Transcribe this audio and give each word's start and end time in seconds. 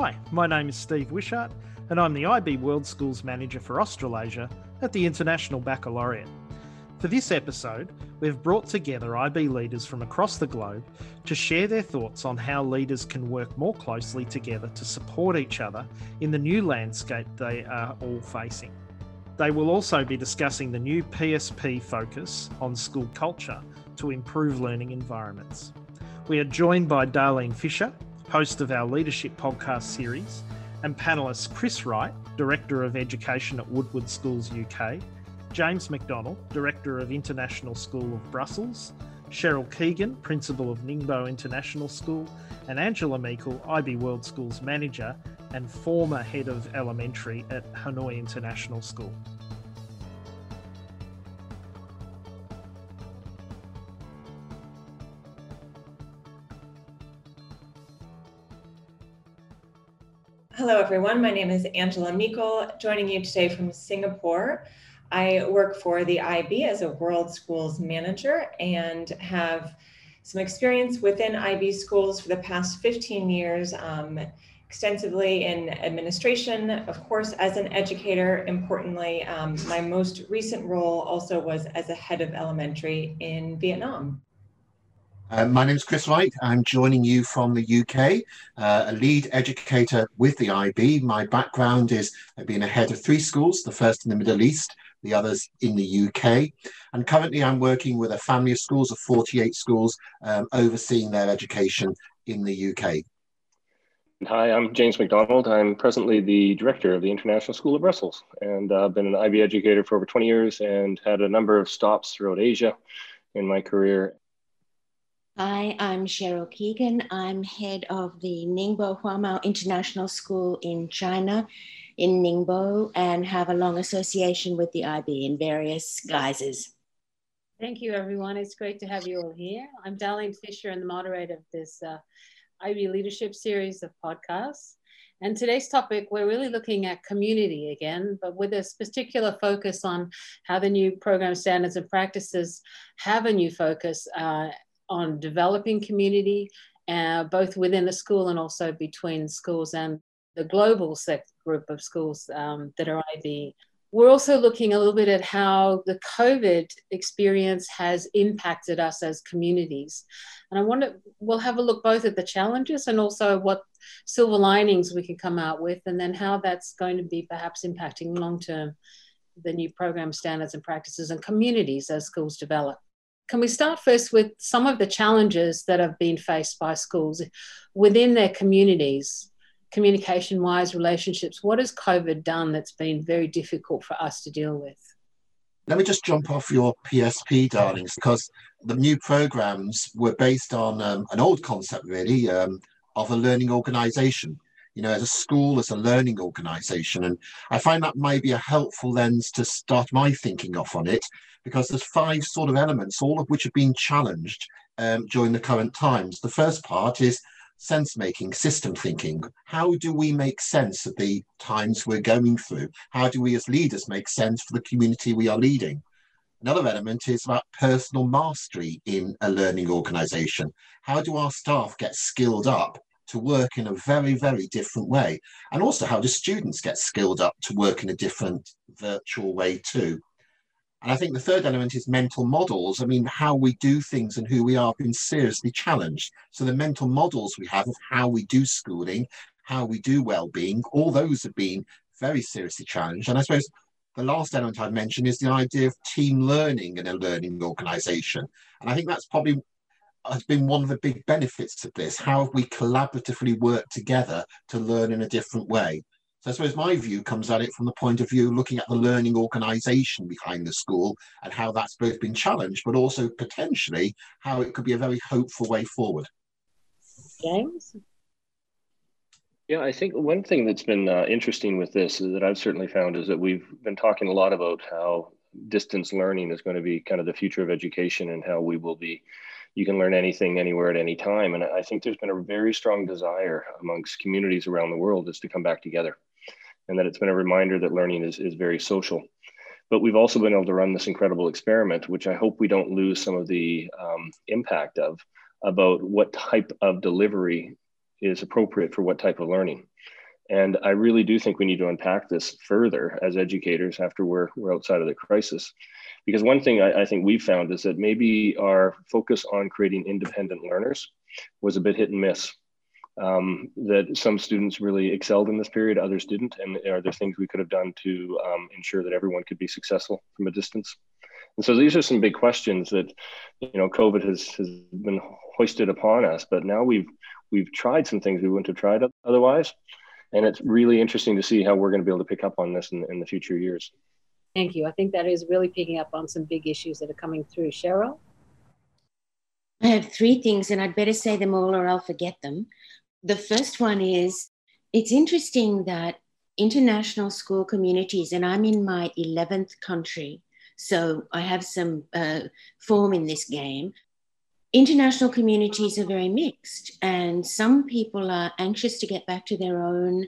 Hi, 0.00 0.14
my 0.30 0.46
name 0.46 0.68
is 0.68 0.76
Steve 0.76 1.10
Wishart, 1.10 1.50
and 1.90 1.98
I'm 1.98 2.14
the 2.14 2.24
IB 2.24 2.58
World 2.58 2.86
Schools 2.86 3.24
Manager 3.24 3.58
for 3.58 3.80
Australasia 3.80 4.48
at 4.80 4.92
the 4.92 5.04
International 5.04 5.58
Baccalaureate. 5.58 6.28
For 7.00 7.08
this 7.08 7.32
episode, 7.32 7.88
we've 8.20 8.40
brought 8.40 8.66
together 8.66 9.16
IB 9.16 9.48
leaders 9.48 9.84
from 9.84 10.02
across 10.02 10.38
the 10.38 10.46
globe 10.46 10.84
to 11.24 11.34
share 11.34 11.66
their 11.66 11.82
thoughts 11.82 12.24
on 12.24 12.36
how 12.36 12.62
leaders 12.62 13.04
can 13.04 13.28
work 13.28 13.58
more 13.58 13.74
closely 13.74 14.24
together 14.24 14.70
to 14.72 14.84
support 14.84 15.36
each 15.36 15.60
other 15.60 15.84
in 16.20 16.30
the 16.30 16.38
new 16.38 16.64
landscape 16.64 17.26
they 17.36 17.64
are 17.64 17.96
all 18.00 18.20
facing. 18.20 18.70
They 19.36 19.50
will 19.50 19.68
also 19.68 20.04
be 20.04 20.16
discussing 20.16 20.70
the 20.70 20.78
new 20.78 21.02
PSP 21.02 21.82
focus 21.82 22.50
on 22.60 22.76
school 22.76 23.10
culture 23.14 23.60
to 23.96 24.12
improve 24.12 24.60
learning 24.60 24.92
environments. 24.92 25.72
We 26.28 26.38
are 26.38 26.44
joined 26.44 26.88
by 26.88 27.06
Darlene 27.06 27.52
Fisher, 27.52 27.92
host 28.28 28.60
of 28.60 28.70
our 28.70 28.86
leadership 28.86 29.36
podcast 29.36 29.82
series, 29.82 30.42
and 30.82 30.96
panelists 30.96 31.52
Chris 31.52 31.86
Wright, 31.86 32.12
Director 32.36 32.84
of 32.84 32.96
Education 32.96 33.58
at 33.58 33.68
Woodward 33.68 34.08
Schools 34.08 34.50
UK, 34.52 34.98
James 35.52 35.90
McDonald, 35.90 36.36
Director 36.50 36.98
of 36.98 37.10
International 37.10 37.74
School 37.74 38.14
of 38.14 38.30
Brussels, 38.30 38.92
Cheryl 39.30 39.70
Keegan, 39.74 40.16
Principal 40.16 40.70
of 40.70 40.80
Ningbo 40.80 41.28
International 41.28 41.88
School, 41.88 42.28
and 42.68 42.78
Angela 42.78 43.18
Meikle, 43.18 43.60
IB 43.66 43.96
World 43.96 44.24
Schools 44.24 44.62
Manager 44.62 45.16
and 45.54 45.70
former 45.70 46.22
Head 46.22 46.48
of 46.48 46.72
Elementary 46.74 47.44
at 47.50 47.72
Hanoi 47.72 48.18
International 48.18 48.82
School. 48.82 49.12
Hello, 60.58 60.80
everyone. 60.80 61.22
My 61.22 61.30
name 61.30 61.50
is 61.50 61.68
Angela 61.76 62.12
Meikle, 62.12 62.68
joining 62.80 63.08
you 63.08 63.24
today 63.24 63.48
from 63.48 63.72
Singapore. 63.72 64.64
I 65.12 65.44
work 65.48 65.76
for 65.76 66.04
the 66.04 66.20
IB 66.20 66.64
as 66.64 66.82
a 66.82 66.88
World 66.94 67.32
Schools 67.32 67.78
Manager 67.78 68.50
and 68.58 69.08
have 69.20 69.76
some 70.24 70.40
experience 70.40 70.98
within 70.98 71.36
IB 71.36 71.70
schools 71.70 72.20
for 72.20 72.30
the 72.30 72.38
past 72.38 72.80
15 72.80 73.30
years, 73.30 73.72
um, 73.72 74.18
extensively 74.66 75.44
in 75.44 75.68
administration, 75.68 76.70
of 76.70 77.08
course, 77.08 77.34
as 77.34 77.56
an 77.56 77.72
educator. 77.72 78.44
Importantly, 78.46 79.22
um, 79.26 79.54
my 79.68 79.80
most 79.80 80.24
recent 80.28 80.66
role 80.66 81.02
also 81.02 81.38
was 81.38 81.66
as 81.66 81.88
a 81.88 81.94
head 81.94 82.20
of 82.20 82.34
elementary 82.34 83.16
in 83.20 83.60
Vietnam. 83.60 84.20
Uh, 85.30 85.44
my 85.44 85.62
name 85.62 85.76
is 85.76 85.84
Chris 85.84 86.08
Wright. 86.08 86.32
I'm 86.40 86.64
joining 86.64 87.04
you 87.04 87.22
from 87.22 87.52
the 87.52 87.80
UK, 87.80 88.22
uh, 88.56 88.86
a 88.88 88.92
lead 88.92 89.28
educator 89.30 90.08
with 90.16 90.38
the 90.38 90.48
IB. 90.48 91.00
My 91.00 91.26
background 91.26 91.92
is 91.92 92.14
being 92.46 92.62
a 92.62 92.66
head 92.66 92.90
of 92.90 93.02
three 93.02 93.18
schools, 93.18 93.62
the 93.62 93.70
first 93.70 94.06
in 94.06 94.08
the 94.08 94.16
Middle 94.16 94.40
East, 94.40 94.74
the 95.02 95.12
others 95.12 95.50
in 95.60 95.76
the 95.76 96.08
UK. 96.08 96.48
And 96.94 97.06
currently 97.06 97.44
I'm 97.44 97.60
working 97.60 97.98
with 97.98 98.12
a 98.12 98.18
family 98.18 98.52
of 98.52 98.58
schools 98.58 98.90
of 98.90 98.98
48 99.00 99.54
schools, 99.54 99.98
um, 100.22 100.48
overseeing 100.54 101.10
their 101.10 101.28
education 101.28 101.94
in 102.26 102.42
the 102.42 102.70
UK. 102.70 103.04
Hi, 104.26 104.50
I'm 104.50 104.72
James 104.72 104.98
McDonald. 104.98 105.46
I'm 105.46 105.74
presently 105.74 106.20
the 106.20 106.54
director 106.54 106.94
of 106.94 107.02
the 107.02 107.10
International 107.10 107.52
School 107.52 107.74
of 107.74 107.82
Brussels, 107.82 108.24
and 108.40 108.72
I've 108.72 108.94
been 108.94 109.06
an 109.06 109.14
IB 109.14 109.42
educator 109.42 109.84
for 109.84 109.96
over 109.96 110.06
20 110.06 110.26
years 110.26 110.60
and 110.62 110.98
had 111.04 111.20
a 111.20 111.28
number 111.28 111.58
of 111.58 111.68
stops 111.68 112.14
throughout 112.14 112.40
Asia 112.40 112.74
in 113.34 113.46
my 113.46 113.60
career 113.60 114.14
Hi, 115.40 115.76
I'm 115.78 116.04
Cheryl 116.04 116.50
Keegan. 116.50 117.04
I'm 117.12 117.44
head 117.44 117.86
of 117.90 118.18
the 118.20 118.44
Ningbo 118.48 119.00
Huamao 119.00 119.40
International 119.44 120.08
School 120.08 120.58
in 120.62 120.88
China, 120.88 121.46
in 121.96 122.24
Ningbo, 122.24 122.90
and 122.96 123.24
have 123.24 123.48
a 123.48 123.54
long 123.54 123.78
association 123.78 124.56
with 124.56 124.72
the 124.72 124.84
IB 124.84 125.26
in 125.26 125.38
various 125.38 126.00
guises. 126.00 126.74
Thank 127.60 127.80
you, 127.80 127.92
everyone. 127.92 128.36
It's 128.36 128.56
great 128.56 128.80
to 128.80 128.86
have 128.86 129.06
you 129.06 129.20
all 129.20 129.32
here. 129.32 129.64
I'm 129.84 129.96
Darlene 129.96 130.36
Fisher 130.36 130.70
and 130.70 130.82
the 130.82 130.86
moderator 130.86 131.34
of 131.34 131.44
this 131.52 131.80
uh, 131.86 131.98
IB 132.60 132.88
Leadership 132.88 133.32
series 133.32 133.84
of 133.84 133.92
podcasts. 134.04 134.74
And 135.20 135.36
today's 135.36 135.68
topic, 135.68 136.08
we're 136.10 136.26
really 136.26 136.48
looking 136.48 136.84
at 136.86 137.04
community 137.04 137.70
again, 137.70 138.18
but 138.20 138.34
with 138.34 138.52
a 138.54 138.68
particular 138.76 139.38
focus 139.40 139.84
on 139.84 140.10
how 140.42 140.58
the 140.58 140.70
new 140.70 140.96
program 140.96 141.36
standards 141.36 141.76
and 141.76 141.88
practices 141.88 142.60
have 142.98 143.26
a 143.26 143.32
new 143.32 143.52
focus 143.52 144.08
uh, 144.16 144.48
on 144.88 145.20
developing 145.20 145.80
community, 145.80 146.48
uh, 146.88 147.24
both 147.24 147.56
within 147.56 147.84
the 147.84 147.92
school 147.92 148.28
and 148.28 148.38
also 148.38 148.72
between 148.72 149.28
schools 149.28 149.74
and 149.74 150.00
the 150.36 150.44
global 150.44 150.94
set 150.94 151.24
group 151.44 151.64
of 151.68 151.82
schools 151.82 152.30
um, 152.34 152.72
that 152.78 152.88
are 152.88 153.02
IB. 153.16 153.54
We're 153.90 154.10
also 154.10 154.38
looking 154.38 154.74
a 154.74 154.78
little 154.78 154.92
bit 154.92 155.08
at 155.08 155.22
how 155.22 155.82
the 155.86 155.98
COVID 156.18 156.68
experience 156.90 157.66
has 157.70 158.06
impacted 158.12 158.78
us 158.78 159.02
as 159.02 159.22
communities. 159.22 160.04
And 160.50 160.60
I 160.60 160.62
wonder, 160.62 161.00
we'll 161.20 161.38
have 161.38 161.56
a 161.56 161.62
look 161.62 161.82
both 161.82 162.04
at 162.04 162.14
the 162.14 162.22
challenges 162.22 162.86
and 162.86 163.00
also 163.00 163.38
what 163.38 163.62
silver 164.04 164.36
linings 164.36 164.94
we 164.94 165.06
can 165.06 165.16
come 165.16 165.38
out 165.38 165.62
with, 165.62 165.80
and 165.86 165.98
then 165.98 166.12
how 166.12 166.38
that's 166.38 166.74
going 166.74 166.98
to 166.98 167.02
be 167.02 167.26
perhaps 167.30 167.64
impacting 167.64 168.18
long 168.18 168.38
term 168.38 168.76
the 169.44 169.52
new 169.52 169.70
program 169.72 170.12
standards 170.12 170.54
and 170.54 170.62
practices 170.62 171.10
and 171.10 171.22
communities 171.22 171.90
as 171.90 172.04
schools 172.04 172.36
develop. 172.36 172.78
Can 173.28 173.40
we 173.40 173.48
start 173.48 173.78
first 173.78 174.10
with 174.10 174.32
some 174.38 174.66
of 174.66 174.78
the 174.78 174.86
challenges 174.86 175.64
that 175.64 175.80
have 175.80 175.98
been 175.98 176.16
faced 176.16 176.58
by 176.58 176.72
schools 176.72 177.22
within 177.74 178.14
their 178.14 178.30
communities, 178.30 179.30
communication 179.70 180.40
wise, 180.40 180.74
relationships? 180.74 181.44
What 181.44 181.58
has 181.58 181.70
COVID 181.74 182.24
done 182.24 182.52
that's 182.52 182.72
been 182.72 183.04
very 183.04 183.26
difficult 183.26 183.84
for 183.84 184.02
us 184.02 184.22
to 184.22 184.30
deal 184.30 184.56
with? 184.56 184.78
Let 185.66 185.76
me 185.76 185.84
just 185.84 186.06
jump 186.06 186.30
off 186.30 186.50
your 186.50 186.74
PSP, 186.90 187.50
Darlene's, 187.50 187.94
because 187.94 188.30
the 188.62 188.76
new 188.76 188.96
programs 188.96 189.90
were 189.94 190.14
based 190.18 190.54
on 190.54 190.80
um, 190.80 191.04
an 191.12 191.20
old 191.20 191.42
concept, 191.42 191.84
really, 191.84 192.30
um, 192.30 192.60
of 192.96 193.10
a 193.10 193.16
learning 193.16 193.50
organization 193.50 194.40
you 194.78 194.82
know, 194.82 194.92
as 194.92 195.02
a 195.02 195.06
school, 195.06 195.58
as 195.58 195.70
a 195.70 195.76
learning 195.76 196.20
organization. 196.20 197.02
And 197.02 197.18
I 197.50 197.58
find 197.58 197.82
that 197.82 197.96
might 197.96 198.22
be 198.22 198.30
a 198.30 198.38
helpful 198.38 198.92
lens 198.92 199.32
to 199.32 199.44
start 199.44 199.92
my 199.92 200.12
thinking 200.12 200.56
off 200.56 200.76
on 200.76 200.86
it, 200.86 201.04
because 201.44 201.66
there's 201.66 201.82
five 201.82 202.22
sort 202.22 202.48
of 202.48 202.54
elements, 202.54 203.02
all 203.02 203.18
of 203.18 203.26
which 203.26 203.42
have 203.42 203.52
been 203.54 203.74
challenged 203.76 204.46
um, 204.78 205.04
during 205.06 205.32
the 205.32 205.40
current 205.40 205.74
times. 205.74 206.20
The 206.20 206.28
first 206.28 206.62
part 206.62 207.00
is 207.00 207.20
sense 207.56 207.96
making, 207.96 208.34
system 208.34 208.72
thinking. 208.72 209.20
How 209.46 209.74
do 209.80 209.92
we 209.92 210.12
make 210.12 210.40
sense 210.40 210.86
of 210.86 210.94
the 210.94 211.24
times 211.40 211.84
we're 211.84 212.00
going 212.00 212.36
through? 212.36 212.68
How 212.90 213.08
do 213.08 213.20
we 213.20 213.34
as 213.34 213.48
leaders 213.48 213.88
make 213.88 214.08
sense 214.08 214.44
for 214.44 214.54
the 214.54 214.62
community 214.62 215.12
we 215.12 215.26
are 215.26 215.38
leading? 215.38 215.82
Another 216.40 216.68
element 216.68 217.08
is 217.08 217.24
about 217.24 217.42
personal 217.58 218.06
mastery 218.06 218.80
in 218.86 219.16
a 219.22 219.28
learning 219.28 219.72
organization. 219.72 220.52
How 220.82 221.02
do 221.02 221.16
our 221.16 221.32
staff 221.32 221.76
get 221.78 221.96
skilled 221.96 222.46
up 222.46 222.78
to 223.08 223.18
work 223.18 223.58
in 223.58 223.66
a 223.66 223.74
very, 223.74 224.14
very 224.14 224.46
different 224.48 224.88
way? 224.88 225.20
And 225.52 225.62
also, 225.62 225.86
how 225.86 226.00
do 226.00 226.08
students 226.08 226.60
get 226.60 226.78
skilled 226.78 227.20
up 227.20 227.34
to 227.42 227.54
work 227.54 227.82
in 227.82 227.90
a 227.90 227.96
different 227.96 228.48
virtual 228.78 229.34
way 229.34 229.60
too? 229.64 230.00
And 230.82 230.92
I 230.92 230.96
think 230.96 231.12
the 231.12 231.20
third 231.20 231.44
element 231.44 231.74
is 231.74 231.88
mental 231.88 232.24
models. 232.24 232.80
I 232.80 232.86
mean, 232.86 233.04
how 233.06 233.34
we 233.34 233.54
do 233.54 233.80
things 233.80 234.16
and 234.16 234.28
who 234.28 234.44
we 234.44 234.56
are 234.56 234.68
have 234.68 234.78
been 234.78 234.94
seriously 234.94 235.50
challenged. 235.50 236.12
So 236.30 236.44
the 236.44 236.54
mental 236.54 236.88
models 236.88 237.34
we 237.36 237.46
have 237.48 237.66
of 237.66 237.74
how 237.90 238.06
we 238.06 238.24
do 238.26 238.46
schooling, 238.46 239.06
how 239.42 239.64
we 239.64 239.80
do 239.80 240.04
well-being, 240.04 240.62
all 240.72 240.92
those 240.92 241.24
have 241.24 241.34
been 241.34 241.66
very 242.00 242.22
seriously 242.22 242.64
challenged. 242.64 243.08
And 243.08 243.18
I 243.18 243.22
suppose 243.22 243.48
the 243.96 244.04
last 244.04 244.36
element 244.36 244.60
I 244.60 244.70
mentioned 244.70 245.08
is 245.08 245.18
the 245.18 245.30
idea 245.30 245.66
of 245.66 245.74
team 245.82 246.20
learning 246.20 246.76
in 246.76 246.86
a 246.86 246.94
learning 246.94 247.42
organization. 247.42 248.28
And 248.60 248.70
I 248.70 248.74
think 248.74 248.86
that's 248.86 249.06
probably 249.06 249.38
has 250.06 250.24
been 250.24 250.46
one 250.46 250.62
of 250.62 250.68
the 250.68 250.78
big 250.78 251.04
benefits 251.06 251.64
of 251.64 251.72
this. 251.74 251.98
How 251.98 252.24
have 252.24 252.34
we 252.34 252.44
collaboratively 252.44 253.38
worked 253.40 253.72
together 253.72 254.24
to 254.48 254.58
learn 254.58 254.92
in 254.92 255.02
a 255.02 255.08
different 255.08 255.48
way? 255.48 255.82
So 256.20 256.30
I 256.30 256.34
suppose 256.34 256.56
my 256.56 256.74
view 256.74 257.02
comes 257.02 257.30
at 257.30 257.42
it 257.42 257.52
from 257.52 257.66
the 257.66 257.72
point 257.78 258.00
of 258.00 258.10
view 258.10 258.34
looking 258.34 258.58
at 258.58 258.66
the 258.68 258.74
learning 258.74 259.16
organisation 259.16 260.08
behind 260.08 260.46
the 260.46 260.52
school 260.52 260.96
and 261.22 261.32
how 261.32 261.52
that's 261.52 261.76
both 261.76 262.00
been 262.00 262.14
challenged, 262.14 262.62
but 262.64 262.74
also 262.74 263.08
potentially 263.08 263.94
how 264.20 264.40
it 264.42 264.52
could 264.52 264.64
be 264.64 264.72
a 264.72 264.78
very 264.78 264.98
hopeful 265.08 265.48
way 265.48 265.64
forward. 265.64 266.06
James? 267.22 267.76
Yeah, 269.46 269.60
I 269.60 269.72
think 269.72 269.94
one 269.94 270.24
thing 270.24 270.44
that's 270.44 270.64
been 270.64 270.88
uh, 270.88 271.06
interesting 271.08 271.56
with 271.56 271.72
this 271.72 271.98
that 271.98 272.22
I've 272.22 272.36
certainly 272.36 272.66
found 272.66 272.96
is 272.96 273.06
that 273.06 273.18
we've 273.18 273.46
been 273.62 273.76
talking 273.76 274.08
a 274.08 274.12
lot 274.12 274.32
about 274.32 274.60
how 274.68 275.12
distance 275.48 275.92
learning 275.92 276.32
is 276.32 276.42
going 276.42 276.56
to 276.56 276.62
be 276.62 276.80
kind 276.80 277.00
of 277.00 277.06
the 277.06 277.12
future 277.12 277.42
of 277.42 277.50
education 277.50 278.10
and 278.10 278.24
how 278.24 278.40
we 278.40 278.56
will 278.56 278.76
be 278.76 279.02
you 279.54 279.66
can 279.66 279.78
learn 279.78 279.94
anything 279.94 280.38
anywhere 280.38 280.70
at 280.70 280.76
any 280.76 280.96
time 280.96 281.34
and 281.34 281.44
i 281.44 281.62
think 281.62 281.82
there's 281.82 281.96
been 281.96 282.10
a 282.10 282.22
very 282.22 282.52
strong 282.54 282.86
desire 282.86 283.44
amongst 283.60 283.98
communities 283.98 284.46
around 284.46 284.70
the 284.70 284.76
world 284.76 285.08
is 285.08 285.20
to 285.20 285.28
come 285.28 285.42
back 285.42 285.62
together 285.62 285.96
and 286.68 286.78
that 286.78 286.86
it's 286.86 286.98
been 286.98 287.08
a 287.08 287.14
reminder 287.14 287.58
that 287.58 287.72
learning 287.72 288.04
is, 288.04 288.18
is 288.18 288.34
very 288.34 288.58
social 288.58 289.02
but 289.70 289.80
we've 289.80 289.96
also 289.96 290.18
been 290.18 290.32
able 290.32 290.46
to 290.46 290.54
run 290.54 290.72
this 290.72 290.86
incredible 290.86 291.28
experiment 291.28 291.88
which 291.88 292.06
i 292.06 292.14
hope 292.14 292.36
we 292.38 292.48
don't 292.48 292.70
lose 292.70 293.02
some 293.02 293.16
of 293.16 293.26
the 293.26 293.70
um, 293.80 294.10
impact 294.28 294.78
of 294.78 294.98
about 295.44 295.82
what 295.82 296.12
type 296.12 296.50
of 296.60 296.80
delivery 296.80 297.56
is 298.00 298.22
appropriate 298.22 298.74
for 298.74 298.82
what 298.82 298.98
type 298.98 299.20
of 299.20 299.28
learning. 299.28 299.66
And 300.30 300.58
I 300.62 300.70
really 300.70 301.04
do 301.04 301.18
think 301.18 301.38
we 301.38 301.46
need 301.46 301.58
to 301.58 301.68
unpack 301.68 302.08
this 302.08 302.36
further 302.46 302.98
as 303.02 303.16
educators 303.16 303.80
after 303.80 304.04
we're, 304.04 304.28
we're 304.36 304.54
outside 304.54 304.80
of 304.80 304.86
the 304.86 304.94
crisis. 304.94 305.52
Because 306.08 306.22
one 306.22 306.40
thing 306.40 306.62
I, 306.62 306.72
I 306.72 306.84
think 306.86 307.04
we've 307.04 307.22
found 307.22 307.52
is 307.52 307.64
that 307.64 307.76
maybe 307.76 308.34
our 308.40 308.74
focus 308.90 309.26
on 309.30 309.50
creating 309.50 309.84
independent 309.86 310.40
learners 310.42 310.90
was 311.42 311.58
a 311.58 311.60
bit 311.60 311.76
hit 311.76 311.90
and 311.90 312.00
miss. 312.00 312.32
Um, 312.98 313.50
that 313.56 313.94
some 313.94 314.18
students 314.18 314.58
really 314.58 314.90
excelled 314.90 315.28
in 315.28 315.36
this 315.36 315.50
period, 315.50 315.76
others 315.76 316.06
didn't. 316.06 316.36
And 316.38 316.56
are 316.66 316.80
there 316.80 316.92
things 316.92 317.18
we 317.18 317.26
could 317.26 317.40
have 317.40 317.50
done 317.50 317.74
to 317.82 318.18
um, 318.24 318.48
ensure 318.56 318.82
that 318.84 318.94
everyone 318.94 319.22
could 319.28 319.36
be 319.36 319.46
successful 319.46 320.02
from 320.16 320.28
a 320.28 320.30
distance? 320.30 320.74
And 321.36 321.44
so 321.44 321.54
these 321.54 321.76
are 321.76 321.82
some 321.82 322.00
big 322.00 322.14
questions 322.14 322.70
that, 322.70 322.90
you 323.40 323.58
know, 323.60 323.68
COVID 323.68 324.02
has, 324.08 324.28
has 324.28 324.48
been 324.72 325.02
hoisted 325.36 325.68
upon 325.68 326.06
us. 326.06 326.24
But 326.30 326.42
now 326.42 326.62
we've 326.64 326.86
we've 327.30 327.52
tried 327.52 327.86
some 327.86 328.00
things 328.00 328.22
we 328.22 328.30
wouldn't 328.30 328.46
have 328.46 328.56
tried 328.56 328.80
otherwise. 329.04 329.52
And 330.14 330.24
it's 330.24 330.40
really 330.40 330.80
interesting 330.80 331.16
to 331.16 331.22
see 331.22 331.44
how 331.44 331.54
we're 331.54 331.70
going 331.70 331.82
to 331.82 331.84
be 331.84 331.90
able 331.90 331.98
to 331.98 332.04
pick 332.06 332.24
up 332.24 332.38
on 332.38 332.54
this 332.54 332.72
in, 332.72 332.86
in 332.88 332.98
the 332.98 333.04
future 333.04 333.36
years. 333.36 333.72
Thank 334.38 334.54
you. 334.54 334.66
I 334.66 334.70
think 334.70 334.92
that 334.92 335.08
is 335.08 335.26
really 335.28 335.48
picking 335.48 335.80
up 335.80 335.88
on 335.92 336.06
some 336.06 336.22
big 336.22 336.46
issues 336.46 336.78
that 336.78 336.88
are 336.88 337.02
coming 337.04 337.24
through. 337.24 337.50
Cheryl? 337.50 337.98
I 339.60 339.66
have 339.66 339.92
three 339.92 340.22
things, 340.22 340.52
and 340.52 340.60
I'd 340.62 340.76
better 340.76 340.92
say 340.92 341.16
them 341.16 341.34
all 341.34 341.56
or 341.56 341.66
I'll 341.66 341.80
forget 341.80 342.18
them. 342.22 342.46
The 343.02 343.16
first 343.16 343.58
one 343.58 343.80
is 343.80 344.30
it's 344.72 344.92
interesting 344.92 345.64
that 345.64 345.96
international 346.36 347.10
school 347.10 347.44
communities, 347.44 348.12
and 348.12 348.24
I'm 348.24 348.44
in 348.44 348.64
my 348.64 348.92
11th 348.96 349.58
country, 349.60 350.22
so 350.56 351.02
I 351.12 351.22
have 351.22 351.44
some 351.44 351.82
uh, 351.92 352.20
form 352.60 352.94
in 352.94 353.08
this 353.08 353.24
game. 353.24 353.72
International 354.52 355.10
communities 355.10 355.80
are 355.80 355.84
very 355.84 356.08
mixed, 356.08 356.78
and 356.80 357.26
some 357.26 357.66
people 357.66 358.08
are 358.08 358.30
anxious 358.38 358.78
to 358.78 358.86
get 358.86 359.04
back 359.04 359.26
to 359.26 359.36
their 359.36 359.66
own 359.66 360.06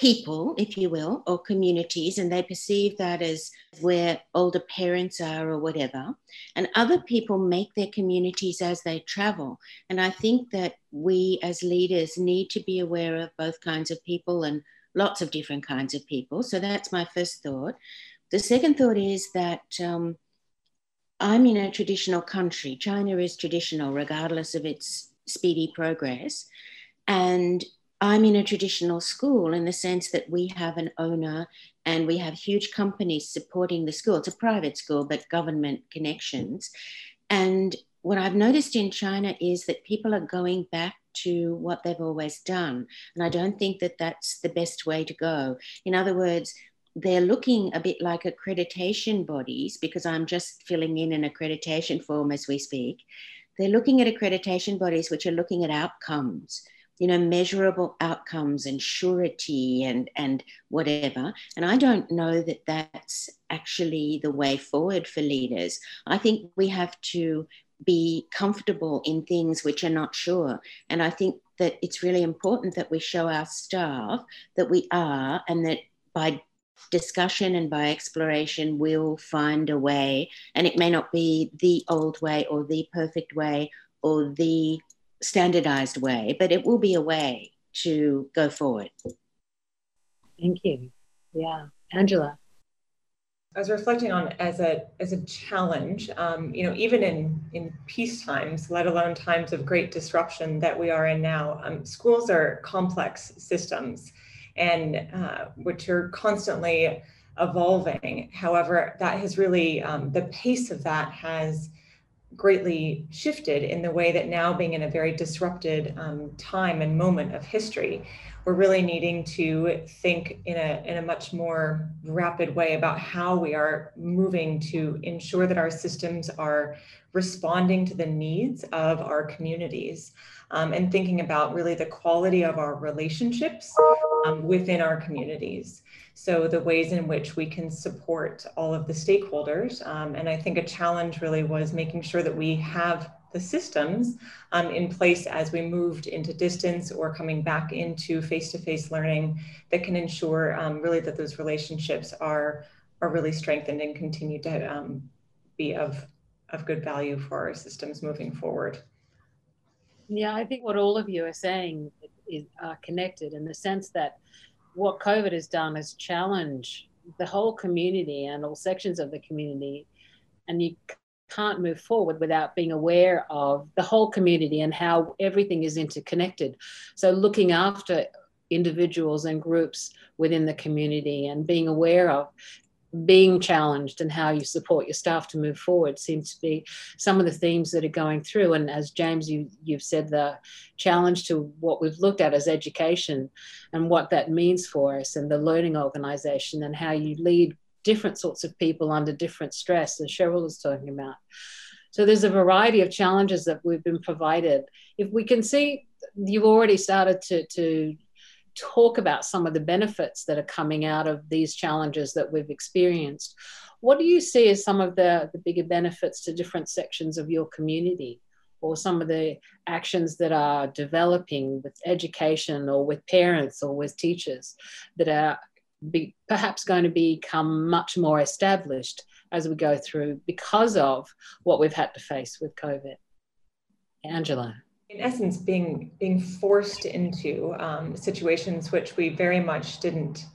people, 0.00 0.54
if 0.56 0.78
you 0.78 0.88
will, 0.88 1.22
or 1.26 1.38
communities, 1.38 2.16
and 2.16 2.32
they 2.32 2.42
perceive 2.42 2.96
that 2.96 3.20
as 3.20 3.50
where 3.80 4.18
older 4.34 4.60
parents 4.60 5.20
are 5.20 5.50
or 5.50 5.58
whatever. 5.58 6.14
And 6.56 6.68
other 6.74 7.00
people 7.02 7.38
make 7.38 7.68
their 7.74 7.88
communities 7.92 8.62
as 8.62 8.82
they 8.82 9.00
travel. 9.00 9.58
And 9.90 10.00
I 10.00 10.08
think 10.08 10.50
that 10.52 10.76
we 10.90 11.38
as 11.42 11.62
leaders 11.62 12.16
need 12.16 12.48
to 12.50 12.60
be 12.60 12.80
aware 12.80 13.16
of 13.16 13.36
both 13.36 13.60
kinds 13.60 13.90
of 13.90 14.02
people 14.04 14.44
and 14.44 14.62
lots 14.94 15.20
of 15.20 15.30
different 15.30 15.66
kinds 15.66 15.92
of 15.92 16.06
people. 16.06 16.42
So 16.42 16.58
that's 16.58 16.90
my 16.90 17.06
first 17.14 17.42
thought. 17.42 17.74
The 18.30 18.38
second 18.38 18.78
thought 18.78 18.96
is 18.96 19.30
that. 19.34 19.62
Um, 19.84 20.16
I'm 21.22 21.44
in 21.44 21.58
a 21.58 21.70
traditional 21.70 22.22
country. 22.22 22.76
China 22.76 23.18
is 23.18 23.36
traditional, 23.36 23.92
regardless 23.92 24.54
of 24.54 24.64
its 24.64 25.10
speedy 25.26 25.70
progress. 25.74 26.46
And 27.06 27.62
I'm 28.00 28.24
in 28.24 28.36
a 28.36 28.44
traditional 28.44 29.00
school 29.00 29.52
in 29.52 29.66
the 29.66 29.72
sense 29.72 30.10
that 30.10 30.30
we 30.30 30.50
have 30.56 30.78
an 30.78 30.90
owner 30.96 31.46
and 31.84 32.06
we 32.06 32.16
have 32.16 32.34
huge 32.34 32.70
companies 32.72 33.28
supporting 33.28 33.84
the 33.84 33.92
school. 33.92 34.16
It's 34.16 34.28
a 34.28 34.32
private 34.32 34.78
school, 34.78 35.04
but 35.04 35.28
government 35.28 35.82
connections. 35.90 36.70
And 37.28 37.76
what 38.00 38.16
I've 38.16 38.34
noticed 38.34 38.74
in 38.74 38.90
China 38.90 39.34
is 39.40 39.66
that 39.66 39.84
people 39.84 40.14
are 40.14 40.20
going 40.20 40.66
back 40.72 40.94
to 41.12 41.56
what 41.56 41.82
they've 41.82 42.00
always 42.00 42.40
done. 42.40 42.86
And 43.14 43.24
I 43.24 43.28
don't 43.28 43.58
think 43.58 43.80
that 43.80 43.98
that's 43.98 44.40
the 44.40 44.48
best 44.48 44.86
way 44.86 45.04
to 45.04 45.14
go. 45.14 45.58
In 45.84 45.94
other 45.94 46.14
words, 46.14 46.54
they're 46.96 47.20
looking 47.20 47.70
a 47.74 47.80
bit 47.80 47.98
like 48.00 48.22
accreditation 48.22 49.26
bodies 49.26 49.76
because 49.76 50.06
I'm 50.06 50.24
just 50.24 50.62
filling 50.66 50.96
in 50.98 51.12
an 51.12 51.28
accreditation 51.28 52.02
form 52.02 52.32
as 52.32 52.48
we 52.48 52.58
speak. 52.58 53.02
They're 53.58 53.68
looking 53.68 54.00
at 54.00 54.12
accreditation 54.12 54.78
bodies 54.78 55.10
which 55.10 55.26
are 55.26 55.32
looking 55.32 55.64
at 55.64 55.70
outcomes 55.70 56.62
you 57.00 57.06
know, 57.06 57.18
measurable 57.18 57.96
outcomes 58.00 58.66
and 58.66 58.80
surety 58.80 59.82
and, 59.84 60.10
and 60.16 60.44
whatever. 60.68 61.32
And 61.56 61.64
I 61.64 61.78
don't 61.78 62.08
know 62.10 62.42
that 62.42 62.66
that's 62.66 63.30
actually 63.48 64.20
the 64.22 64.30
way 64.30 64.58
forward 64.58 65.08
for 65.08 65.22
leaders. 65.22 65.80
I 66.06 66.18
think 66.18 66.50
we 66.56 66.68
have 66.68 67.00
to 67.12 67.48
be 67.84 68.26
comfortable 68.30 69.00
in 69.06 69.24
things 69.24 69.64
which 69.64 69.82
are 69.82 69.88
not 69.88 70.14
sure. 70.14 70.60
And 70.90 71.02
I 71.02 71.08
think 71.08 71.36
that 71.58 71.78
it's 71.82 72.02
really 72.02 72.22
important 72.22 72.74
that 72.74 72.90
we 72.90 72.98
show 72.98 73.28
our 73.28 73.46
staff 73.46 74.22
that 74.56 74.68
we 74.68 74.86
are 74.92 75.42
and 75.48 75.64
that 75.64 75.78
by 76.12 76.42
discussion 76.90 77.54
and 77.54 77.68
by 77.68 77.90
exploration 77.90 78.78
we'll 78.78 79.16
find 79.18 79.68
a 79.68 79.78
way 79.78 80.30
and 80.54 80.66
it 80.66 80.78
may 80.78 80.88
not 80.88 81.12
be 81.12 81.50
the 81.60 81.84
old 81.88 82.20
way 82.22 82.46
or 82.50 82.64
the 82.64 82.88
perfect 82.90 83.34
way 83.34 83.70
or 84.02 84.30
the 84.30 84.80
standardized 85.22 86.00
way, 86.00 86.36
but 86.38 86.52
it 86.52 86.64
will 86.64 86.78
be 86.78 86.94
a 86.94 87.00
way 87.00 87.52
to 87.72 88.30
go 88.34 88.48
forward. 88.50 88.90
Thank 90.40 90.58
you. 90.64 90.90
Yeah. 91.32 91.66
Angela. 91.92 92.38
I 93.54 93.58
was 93.58 93.68
reflecting 93.68 94.12
on 94.12 94.28
as 94.38 94.60
a 94.60 94.84
as 95.00 95.12
a 95.12 95.20
challenge, 95.24 96.08
um, 96.16 96.54
you 96.54 96.64
know, 96.64 96.74
even 96.74 97.02
in 97.02 97.44
in 97.52 97.72
peace 97.86 98.24
times, 98.24 98.70
let 98.70 98.86
alone 98.86 99.12
times 99.12 99.52
of 99.52 99.66
great 99.66 99.90
disruption 99.90 100.60
that 100.60 100.78
we 100.78 100.90
are 100.90 101.08
in 101.08 101.20
now. 101.20 101.60
Um, 101.64 101.84
schools 101.84 102.30
are 102.30 102.60
complex 102.64 103.32
systems, 103.38 104.12
and 104.56 105.08
uh, 105.12 105.46
which 105.56 105.88
are 105.88 106.10
constantly 106.10 107.02
evolving. 107.40 108.30
However, 108.32 108.94
that 109.00 109.18
has 109.18 109.36
really 109.36 109.82
um, 109.82 110.12
the 110.12 110.22
pace 110.22 110.70
of 110.70 110.84
that 110.84 111.10
has 111.10 111.70
greatly 112.36 113.06
shifted 113.10 113.62
in 113.62 113.82
the 113.82 113.90
way 113.90 114.12
that 114.12 114.28
now 114.28 114.52
being 114.52 114.74
in 114.74 114.82
a 114.82 114.90
very 114.90 115.12
disrupted 115.12 115.94
um, 115.98 116.30
time 116.36 116.80
and 116.80 116.96
moment 116.96 117.34
of 117.34 117.44
history 117.44 118.06
we're 118.44 118.54
really 118.54 118.82
needing 118.82 119.22
to 119.22 119.82
think 119.86 120.40
in 120.46 120.56
a, 120.56 120.82
in 120.86 120.96
a 120.98 121.02
much 121.02 121.32
more 121.32 121.88
rapid 122.04 122.54
way 122.54 122.74
about 122.74 122.98
how 122.98 123.36
we 123.36 123.54
are 123.54 123.92
moving 123.96 124.58
to 124.58 124.98
ensure 125.02 125.46
that 125.46 125.58
our 125.58 125.70
systems 125.70 126.30
are 126.30 126.76
responding 127.12 127.84
to 127.84 127.94
the 127.94 128.06
needs 128.06 128.64
of 128.72 129.00
our 129.00 129.24
communities 129.24 130.12
um, 130.52 130.72
and 130.72 130.90
thinking 130.90 131.20
about 131.20 131.54
really 131.54 131.74
the 131.74 131.86
quality 131.86 132.44
of 132.44 132.58
our 132.58 132.74
relationships 132.76 133.74
um, 134.26 134.42
within 134.42 134.80
our 134.80 134.96
communities. 134.96 135.82
So 136.14 136.48
the 136.48 136.60
ways 136.60 136.92
in 136.92 137.06
which 137.06 137.36
we 137.36 137.46
can 137.46 137.70
support 137.70 138.44
all 138.56 138.74
of 138.74 138.86
the 138.86 138.92
stakeholders. 138.92 139.86
Um, 139.86 140.14
and 140.14 140.28
I 140.28 140.36
think 140.36 140.58
a 140.58 140.64
challenge 140.64 141.20
really 141.20 141.42
was 141.42 141.72
making 141.72 142.02
sure 142.02 142.22
that 142.22 142.36
we 142.36 142.56
have 142.56 143.10
the 143.32 143.40
systems 143.40 144.16
um, 144.52 144.70
in 144.70 144.88
place 144.88 145.26
as 145.26 145.52
we 145.52 145.62
moved 145.62 146.06
into 146.06 146.34
distance 146.34 146.90
or 146.90 147.14
coming 147.14 147.42
back 147.42 147.72
into 147.72 148.20
face-to-face 148.20 148.90
learning 148.90 149.40
that 149.70 149.84
can 149.84 149.94
ensure 149.94 150.58
um, 150.58 150.82
really 150.82 151.00
that 151.00 151.16
those 151.16 151.38
relationships 151.38 152.12
are 152.20 152.64
are 153.02 153.08
really 153.08 153.32
strengthened 153.32 153.80
and 153.80 153.96
continue 153.96 154.40
to 154.42 154.70
um, 154.70 155.02
be 155.56 155.74
of 155.74 156.06
of 156.50 156.66
good 156.66 156.82
value 156.82 157.18
for 157.18 157.38
our 157.38 157.54
systems 157.54 158.02
moving 158.02 158.32
forward. 158.32 158.82
Yeah, 160.08 160.34
I 160.34 160.44
think 160.44 160.64
what 160.64 160.76
all 160.76 160.96
of 160.96 161.08
you 161.08 161.24
are 161.24 161.32
saying 161.32 161.92
is 162.26 162.44
are 162.60 162.78
connected 162.82 163.32
in 163.32 163.44
the 163.44 163.54
sense 163.54 163.90
that 163.90 164.18
what 164.80 164.98
COVID 164.98 165.32
has 165.32 165.46
done 165.46 165.76
is 165.76 165.92
challenge 165.92 166.88
the 167.18 167.26
whole 167.26 167.52
community 167.52 168.24
and 168.26 168.46
all 168.46 168.56
sections 168.56 168.98
of 168.98 169.10
the 169.10 169.18
community. 169.18 169.86
And 170.48 170.62
you 170.62 170.74
can't 171.28 171.60
move 171.60 171.78
forward 171.78 172.18
without 172.18 172.56
being 172.56 172.72
aware 172.72 173.26
of 173.30 173.68
the 173.76 173.82
whole 173.82 174.10
community 174.10 174.62
and 174.62 174.72
how 174.72 175.14
everything 175.20 175.64
is 175.64 175.76
interconnected. 175.76 176.56
So, 176.94 177.10
looking 177.10 177.52
after 177.52 178.06
individuals 178.48 179.26
and 179.26 179.40
groups 179.40 179.92
within 180.16 180.46
the 180.46 180.54
community 180.54 181.28
and 181.28 181.46
being 181.46 181.68
aware 181.68 182.10
of 182.10 182.28
being 183.04 183.38
challenged 183.38 184.00
and 184.00 184.10
how 184.10 184.30
you 184.30 184.44
support 184.44 184.86
your 184.86 184.94
staff 184.94 185.28
to 185.28 185.38
move 185.38 185.58
forward 185.58 185.98
seems 185.98 186.34
to 186.34 186.40
be 186.40 186.66
some 186.96 187.20
of 187.20 187.26
the 187.26 187.32
themes 187.32 187.70
that 187.70 187.84
are 187.84 187.88
going 187.88 188.22
through. 188.22 188.54
And 188.54 188.68
as 188.68 188.90
James, 188.90 189.30
you, 189.30 189.48
you've 189.62 189.82
said, 189.82 190.08
the 190.08 190.38
challenge 190.76 191.28
to 191.28 191.52
what 191.60 191.80
we've 191.80 191.98
looked 191.98 192.20
at 192.20 192.34
as 192.34 192.48
education 192.48 193.30
and 193.72 193.88
what 193.88 194.10
that 194.10 194.30
means 194.30 194.66
for 194.66 194.98
us 194.98 195.14
and 195.14 195.30
the 195.30 195.38
learning 195.38 195.76
organization 195.76 196.64
and 196.64 196.74
how 196.74 196.90
you 196.90 197.14
lead 197.18 197.56
different 197.84 198.18
sorts 198.18 198.44
of 198.44 198.58
people 198.58 198.90
under 198.90 199.12
different 199.12 199.54
stress, 199.54 200.00
as 200.00 200.10
Cheryl 200.10 200.42
was 200.42 200.58
talking 200.58 200.88
about. 200.88 201.14
So 201.92 202.04
there's 202.04 202.24
a 202.24 202.30
variety 202.30 202.82
of 202.82 202.90
challenges 202.90 203.44
that 203.44 203.60
we've 203.64 203.82
been 203.82 204.00
provided. 204.00 204.64
If 204.98 205.10
we 205.10 205.24
can 205.24 205.42
see, 205.42 205.86
you've 206.16 206.44
already 206.44 206.76
started 206.76 207.22
to, 207.22 207.46
to 207.46 207.96
talk 208.54 208.98
about 208.98 209.24
some 209.24 209.46
of 209.46 209.54
the 209.54 209.60
benefits 209.60 210.24
that 210.24 210.38
are 210.38 210.42
coming 210.42 210.84
out 210.84 211.06
of 211.06 211.28
these 211.28 211.54
challenges 211.54 212.12
that 212.14 212.30
we've 212.32 212.50
experienced. 212.50 213.34
What 213.80 213.98
do 213.98 214.04
you 214.04 214.20
see 214.20 214.48
as 214.48 214.64
some 214.64 214.80
of 214.80 214.96
the, 214.96 215.30
the 215.32 215.38
bigger 215.38 215.64
benefits 215.64 216.22
to 216.24 216.34
different 216.34 216.68
sections 216.68 217.18
of 217.18 217.30
your 217.30 217.46
community? 217.46 218.20
Or 218.62 218.76
some 218.76 219.00
of 219.00 219.08
the 219.08 219.38
actions 219.66 220.18
that 220.18 220.32
are 220.32 220.66
developing 220.66 221.62
with 221.64 221.74
education 221.86 222.68
or 222.68 222.84
with 222.84 223.06
parents 223.06 223.62
or 223.62 223.74
with 223.74 223.96
teachers 223.96 224.54
that 224.98 225.08
are 225.08 225.38
be 225.90 226.14
perhaps 226.28 226.64
going 226.64 226.84
to 226.84 226.90
become 226.90 227.68
much 227.68 227.96
more 227.96 228.20
established 228.20 229.02
as 229.32 229.48
we 229.48 229.54
go 229.54 229.78
through 229.78 230.20
because 230.26 230.76
of 230.76 231.08
what 231.44 231.58
we've 231.58 231.72
had 231.72 231.94
to 231.94 232.00
face 232.00 232.38
with 232.40 232.54
COVID. 232.56 232.96
Angela. 234.04 234.54
In 234.90 235.00
essence, 235.00 235.36
being 235.36 235.90
being 236.00 236.20
forced 236.20 236.84
into 236.84 237.54
um, 237.58 237.96
situations 237.96 238.72
which 238.72 238.96
we 238.96 239.08
very 239.08 239.40
much 239.40 239.78
didn't 239.78 240.26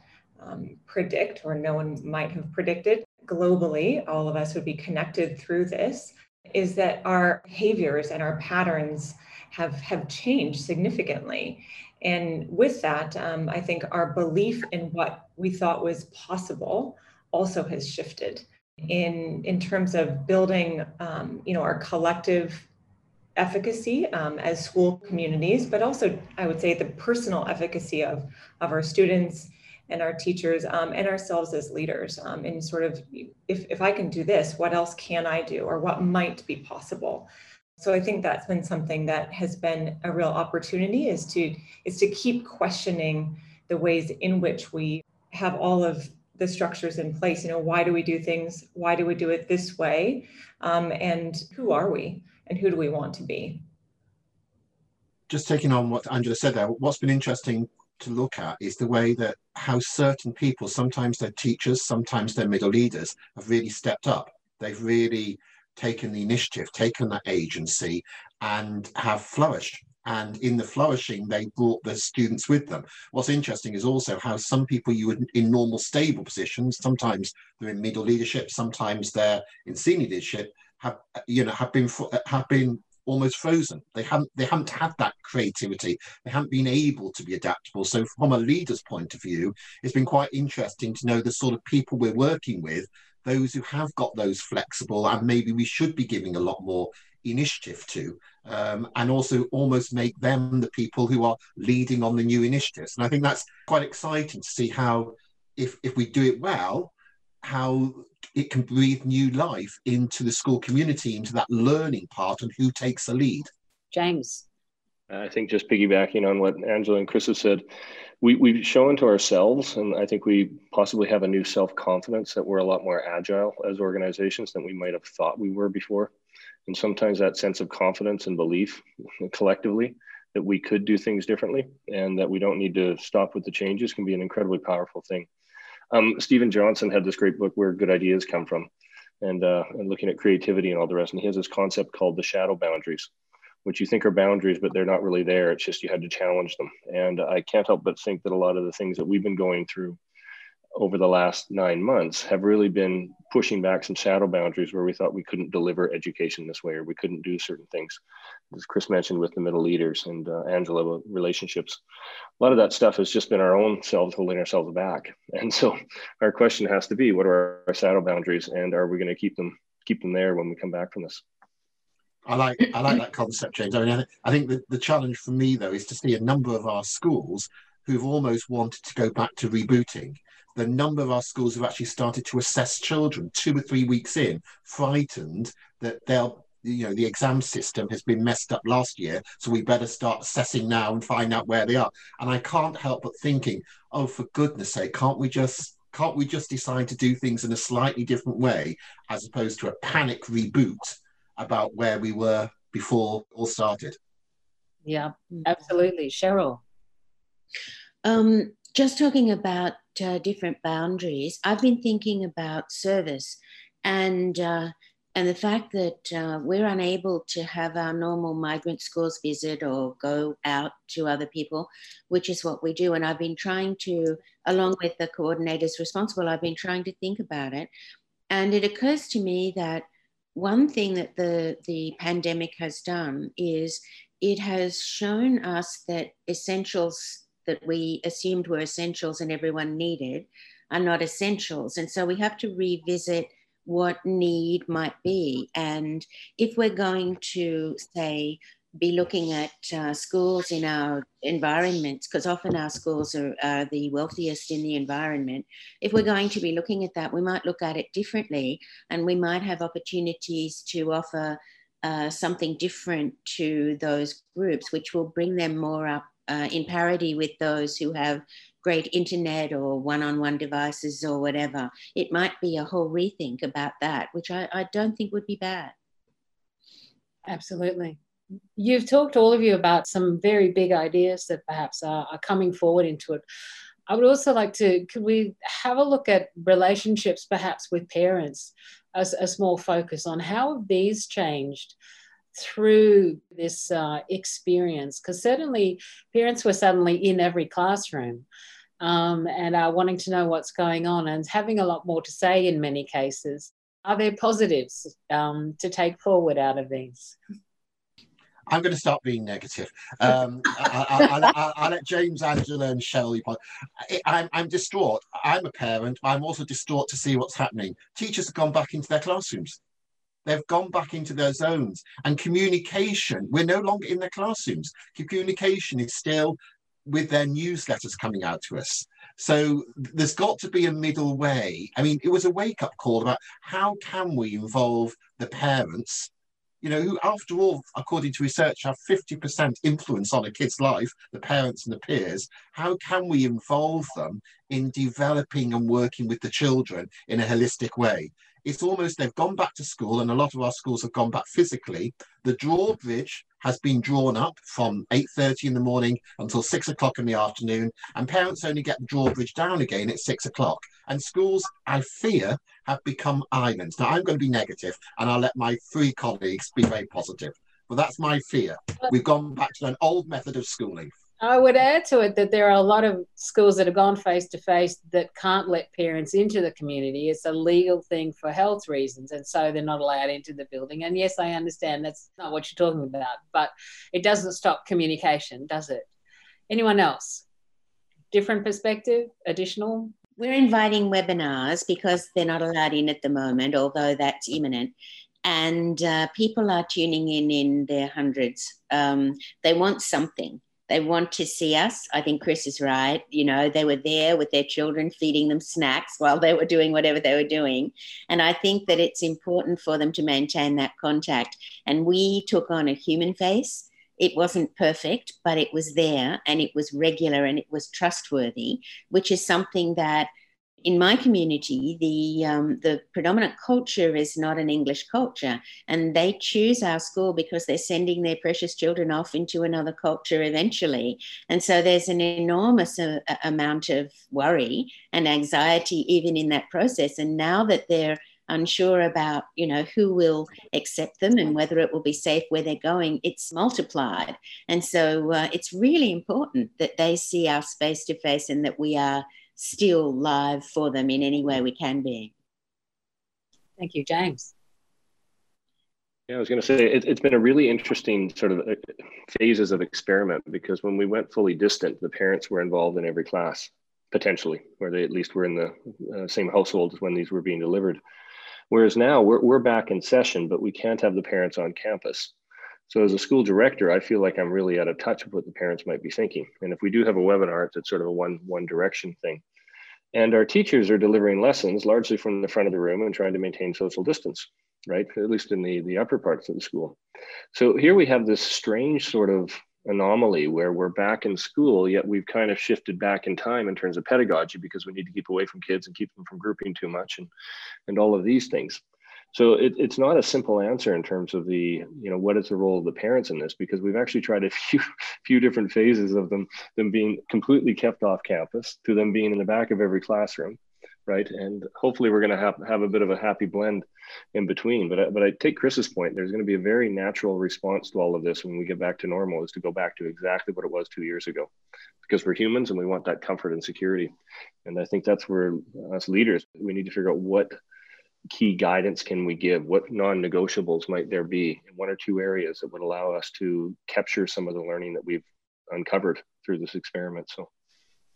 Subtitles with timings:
[0.42, 3.04] um, predict, or no one might have predicted.
[3.26, 6.14] Globally, all of us would be connected through this.
[6.54, 9.16] Is that our behaviors and our patterns
[9.52, 11.66] have have changed significantly,
[12.02, 16.98] and with that, um, I think our belief in what we thought was possible
[17.32, 18.46] also has shifted
[18.78, 22.68] in in terms of building um, you know our collective
[23.38, 28.26] efficacy um, as school communities but also i would say the personal efficacy of
[28.62, 29.50] of our students
[29.90, 33.04] and our teachers um, and ourselves as leaders um, and sort of
[33.48, 36.58] if, if i can do this what else can i do or what might be
[36.58, 37.28] possible?
[37.78, 41.98] So i think that's been something that has been a real opportunity is to is
[41.98, 43.38] to keep questioning
[43.68, 47.44] the ways in which we have all of the structures in place.
[47.44, 50.28] You know why do we do things why do we do it this way?
[50.62, 53.62] Um, and who are we and who do we want to be?
[55.30, 57.68] Just taking on what angela said there what's been interesting
[58.00, 62.48] to look at is the way that how certain people sometimes they're teachers sometimes they're
[62.48, 64.30] middle leaders have really stepped up.
[64.60, 65.40] They've really
[65.76, 68.04] taken the initiative taken that agency
[68.42, 69.84] and have flourished.
[70.08, 72.86] And in the flourishing they brought the students with them.
[73.12, 77.72] What's interesting is also how some people you would in normal stable positions sometimes they're
[77.72, 81.90] in middle leadership sometimes they're in senior leadership have you know have been
[82.28, 83.82] have been almost frozen.
[83.94, 85.98] They haven't they haven't had that creativity.
[86.24, 87.84] They haven't been able to be adaptable.
[87.84, 89.54] So from a leader's point of view
[89.84, 92.86] it's been quite interesting to know the sort of people we're working with
[93.26, 96.90] those who have got those flexible and maybe we should be giving a lot more
[97.26, 102.24] initiative to, um, and also almost make them the people who are leading on the
[102.24, 102.96] new initiatives.
[102.96, 105.14] And I think that's quite exciting to see how,
[105.58, 106.94] if, if we do it well,
[107.46, 107.94] how
[108.34, 112.72] it can breathe new life into the school community, into that learning part, and who
[112.72, 113.44] takes the lead.
[113.94, 114.46] James.
[115.14, 117.62] Uh, I think just piggybacking on what Angela and Chris have said,
[118.20, 122.34] we, we've shown to ourselves, and I think we possibly have a new self confidence
[122.34, 125.70] that we're a lot more agile as organizations than we might have thought we were
[125.70, 126.12] before.
[126.66, 128.82] And sometimes that sense of confidence and belief
[129.34, 129.94] collectively
[130.34, 133.52] that we could do things differently and that we don't need to stop with the
[133.52, 135.28] changes can be an incredibly powerful thing.
[135.92, 138.68] Um, Steven Johnson had this great book, Where Good Ideas Come From,
[139.22, 141.14] and, uh, and looking at creativity and all the rest.
[141.14, 143.10] And he has this concept called the shadow boundaries,
[143.64, 145.52] which you think are boundaries, but they're not really there.
[145.52, 146.70] It's just you had to challenge them.
[146.94, 149.36] And I can't help but think that a lot of the things that we've been
[149.36, 149.98] going through
[150.76, 154.94] over the last nine months have really been pushing back some shadow boundaries where we
[154.94, 158.00] thought we couldn't deliver education this way or we couldn't do certain things.
[158.56, 161.82] As Chris mentioned with the middle leaders and uh, Angela relationships,
[162.40, 165.14] a lot of that stuff has just been our own selves holding ourselves back.
[165.34, 165.78] And so
[166.22, 169.16] our question has to be, what are our shadow boundaries and are we going to
[169.16, 171.22] keep them keep them there when we come back from this?
[172.26, 173.76] I like I like that concept, James.
[173.76, 176.56] I mean, I think the, the challenge for me though is to see a number
[176.56, 177.50] of our schools
[177.86, 180.16] who've almost wanted to go back to rebooting
[180.56, 184.18] the number of our schools have actually started to assess children two or three weeks
[184.18, 189.22] in, frightened that they'll you know the exam system has been messed up last year
[189.40, 191.92] so we better start assessing now and find out where they are.
[192.20, 196.26] And i can't help but thinking oh for goodness sake can't we just can't we
[196.26, 198.76] just decide to do things in a slightly different way
[199.10, 200.78] as opposed to a panic reboot
[201.38, 203.96] about where we were before all started?
[204.84, 205.12] Yeah.
[205.46, 206.10] Absolutely.
[206.10, 206.60] Cheryl.
[208.04, 213.38] Um, just talking about uh, different boundaries, I've been thinking about service
[213.84, 214.70] and uh,
[215.18, 219.96] and the fact that uh, we're unable to have our normal migrant schools visit or
[220.02, 221.70] go out to other people,
[222.10, 222.94] which is what we do.
[222.94, 227.20] And I've been trying to, along with the coordinators responsible, I've been trying to think
[227.20, 227.70] about it.
[228.30, 229.84] And it occurs to me that
[230.34, 233.80] one thing that the, the pandemic has done is
[234.20, 240.26] it has shown us that essentials that we assumed were essentials and everyone needed
[240.72, 241.78] are not essentials.
[241.78, 243.30] And so we have to revisit
[243.66, 245.50] what need might be.
[245.56, 246.06] And
[246.38, 248.40] if we're going to, say,
[248.78, 253.90] be looking at uh, schools in our environments, because often our schools are, are, the
[253.92, 255.46] wealthiest in the environment.
[255.82, 258.60] If we're going to be looking at that, we might look at it differently
[258.90, 261.38] and we might have opportunities to offer
[261.84, 267.16] uh, something different to those groups, which will bring them more up uh, in parity
[267.16, 268.22] with those who have
[268.64, 271.70] great internet or one-on-one devices or whatever.
[271.96, 275.36] It might be a whole rethink about that, which I, I don't think would be
[275.36, 275.72] bad.
[277.28, 278.00] Absolutely.
[278.56, 282.52] You've talked all of you about some very big ideas that perhaps are, are coming
[282.52, 283.22] forward into it.
[283.88, 288.54] I would also like to, could we have a look at relationships perhaps with parents
[288.96, 291.76] as a small focus on how have these changed
[292.38, 295.00] through this uh, experience?
[295.00, 295.80] Because certainly
[296.14, 298.26] parents were suddenly in every classroom
[298.80, 302.12] um, and are wanting to know what's going on and having a lot more to
[302.12, 303.52] say in many cases.
[303.84, 307.18] Are there positives um, to take forward out of these?
[308.48, 309.72] I'm going to start being negative.
[310.00, 313.20] Um, I, will let James, Angela, and Cheryl.
[314.06, 315.04] I'm, I'm distraught.
[315.24, 316.00] I'm a parent.
[316.04, 317.76] I'm also distraught to see what's happening.
[317.96, 319.62] Teachers have gone back into their classrooms.
[320.26, 321.84] They've gone back into their zones.
[322.04, 324.72] And communication, we're no longer in the classrooms.
[324.96, 326.36] Communication is still
[326.86, 328.86] with their newsletters coming out to us.
[329.18, 331.72] So there's got to be a middle way.
[331.78, 336.12] I mean, it was a wake up call about how can we involve the parents
[336.66, 340.92] you know, who, after all, according to research, have 50% influence on a kid's life,
[341.12, 342.28] the parents and the peers.
[342.54, 347.78] How can we involve them in developing and working with the children in a holistic
[347.78, 348.10] way?
[348.46, 351.10] It's almost they've gone back to school, and a lot of our schools have gone
[351.10, 351.96] back physically.
[352.24, 357.06] The drawbridge has been drawn up from 8.30 in the morning until 6 o'clock in
[357.06, 360.60] the afternoon, and parents only get the drawbridge down again at 6 o'clock.
[360.88, 362.38] And schools, I fear,
[362.68, 363.80] have become islands.
[363.80, 367.34] Now, I'm going to be negative, and I'll let my three colleagues be very positive.
[367.68, 368.56] But that's my fear.
[368.92, 370.92] We've gone back to an old method of schooling.
[371.22, 373.96] I would add to it that there are a lot of schools that have gone
[373.96, 377.10] face to face that can't let parents into the community.
[377.10, 380.84] It's a legal thing for health reasons, and so they're not allowed into the building.
[380.84, 383.52] And yes, I understand that's not what you're talking about, but
[383.94, 385.84] it doesn't stop communication, does it?
[386.50, 387.26] Anyone else?
[388.12, 389.08] Different perspective?
[389.26, 389.90] Additional?
[390.18, 394.74] We're inviting webinars because they're not allowed in at the moment, although that's imminent
[395.26, 398.62] and uh, people are tuning in in their hundreds.
[398.72, 400.40] Um, they want something.
[400.68, 401.88] They want to see us.
[401.94, 403.04] I think Chris is right.
[403.10, 406.72] You know, they were there with their children, feeding them snacks while they were doing
[406.72, 407.72] whatever they were doing.
[408.10, 411.38] And I think that it's important for them to maintain that contact.
[411.66, 413.70] And we took on a human face.
[413.98, 418.60] It wasn't perfect, but it was there and it was regular and it was trustworthy,
[418.90, 420.10] which is something that
[420.66, 426.18] in my community, the um, the predominant culture is not an English culture, and they
[426.20, 430.98] choose our school because they're sending their precious children off into another culture eventually.
[431.30, 436.98] And so there's an enormous uh, amount of worry and anxiety even in that process.
[436.98, 441.72] And now that they're unsure about you know who will accept them and whether it
[441.72, 446.76] will be safe where they're going it's multiplied and so uh, it's really important that
[446.76, 451.04] they see us face to face and that we are still live for them in
[451.04, 452.14] any way we can be.
[453.60, 454.34] Thank you, James.
[456.08, 458.56] Yeah, I was going to say it, has been a really interesting sort of uh,
[459.20, 463.04] phases of experiment because when we went fully distant, the parents were involved in every
[463.04, 463.50] class
[463.92, 465.54] potentially, or they at least were in the
[465.96, 467.80] uh, same household as when these were being delivered.
[468.50, 472.14] Whereas now we're, we're back in session, but we can't have the parents on campus.
[472.68, 475.26] So as a school director, I feel like I'm really out of touch with what
[475.26, 476.26] the parents might be thinking.
[476.42, 479.22] And if we do have a webinar, it's sort of a one one direction thing.
[479.94, 483.14] And our teachers are delivering lessons largely from the front of the room and trying
[483.14, 484.28] to maintain social distance,
[484.68, 484.86] right?
[484.98, 486.78] At least in the, the upper parts of the school.
[487.34, 489.32] So here we have this strange sort of
[489.68, 493.56] anomaly where we're back in school, yet we've kind of shifted back in time in
[493.56, 496.20] terms of pedagogy because we need to keep away from kids and keep them from
[496.20, 497.08] grouping too much and,
[497.68, 498.62] and all of these things.
[499.16, 502.28] So it, it's not a simple answer in terms of the, you know, what is
[502.28, 503.34] the role of the parents in this?
[503.34, 504.60] Because we've actually tried a few,
[505.06, 509.18] few different phases of them, them being completely kept off campus to them being in
[509.18, 510.38] the back of every classroom,
[510.86, 511.10] right?
[511.10, 513.64] And hopefully we're going to have, have a bit of a happy blend
[514.16, 514.68] in between.
[514.68, 515.96] But I, but I take Chris's point.
[515.96, 518.60] There's going to be a very natural response to all of this when we get
[518.60, 521.32] back to normal, is to go back to exactly what it was two years ago,
[521.88, 523.94] because we're humans and we want that comfort and security.
[524.46, 525.36] And I think that's where
[525.74, 527.32] as leaders we need to figure out what
[528.10, 529.46] key guidance can we give?
[529.46, 533.56] What non-negotiables might there be in one or two areas that would allow us to
[533.68, 535.04] capture some of the learning that we've
[535.52, 537.10] uncovered through this experiment?
[537.10, 537.30] So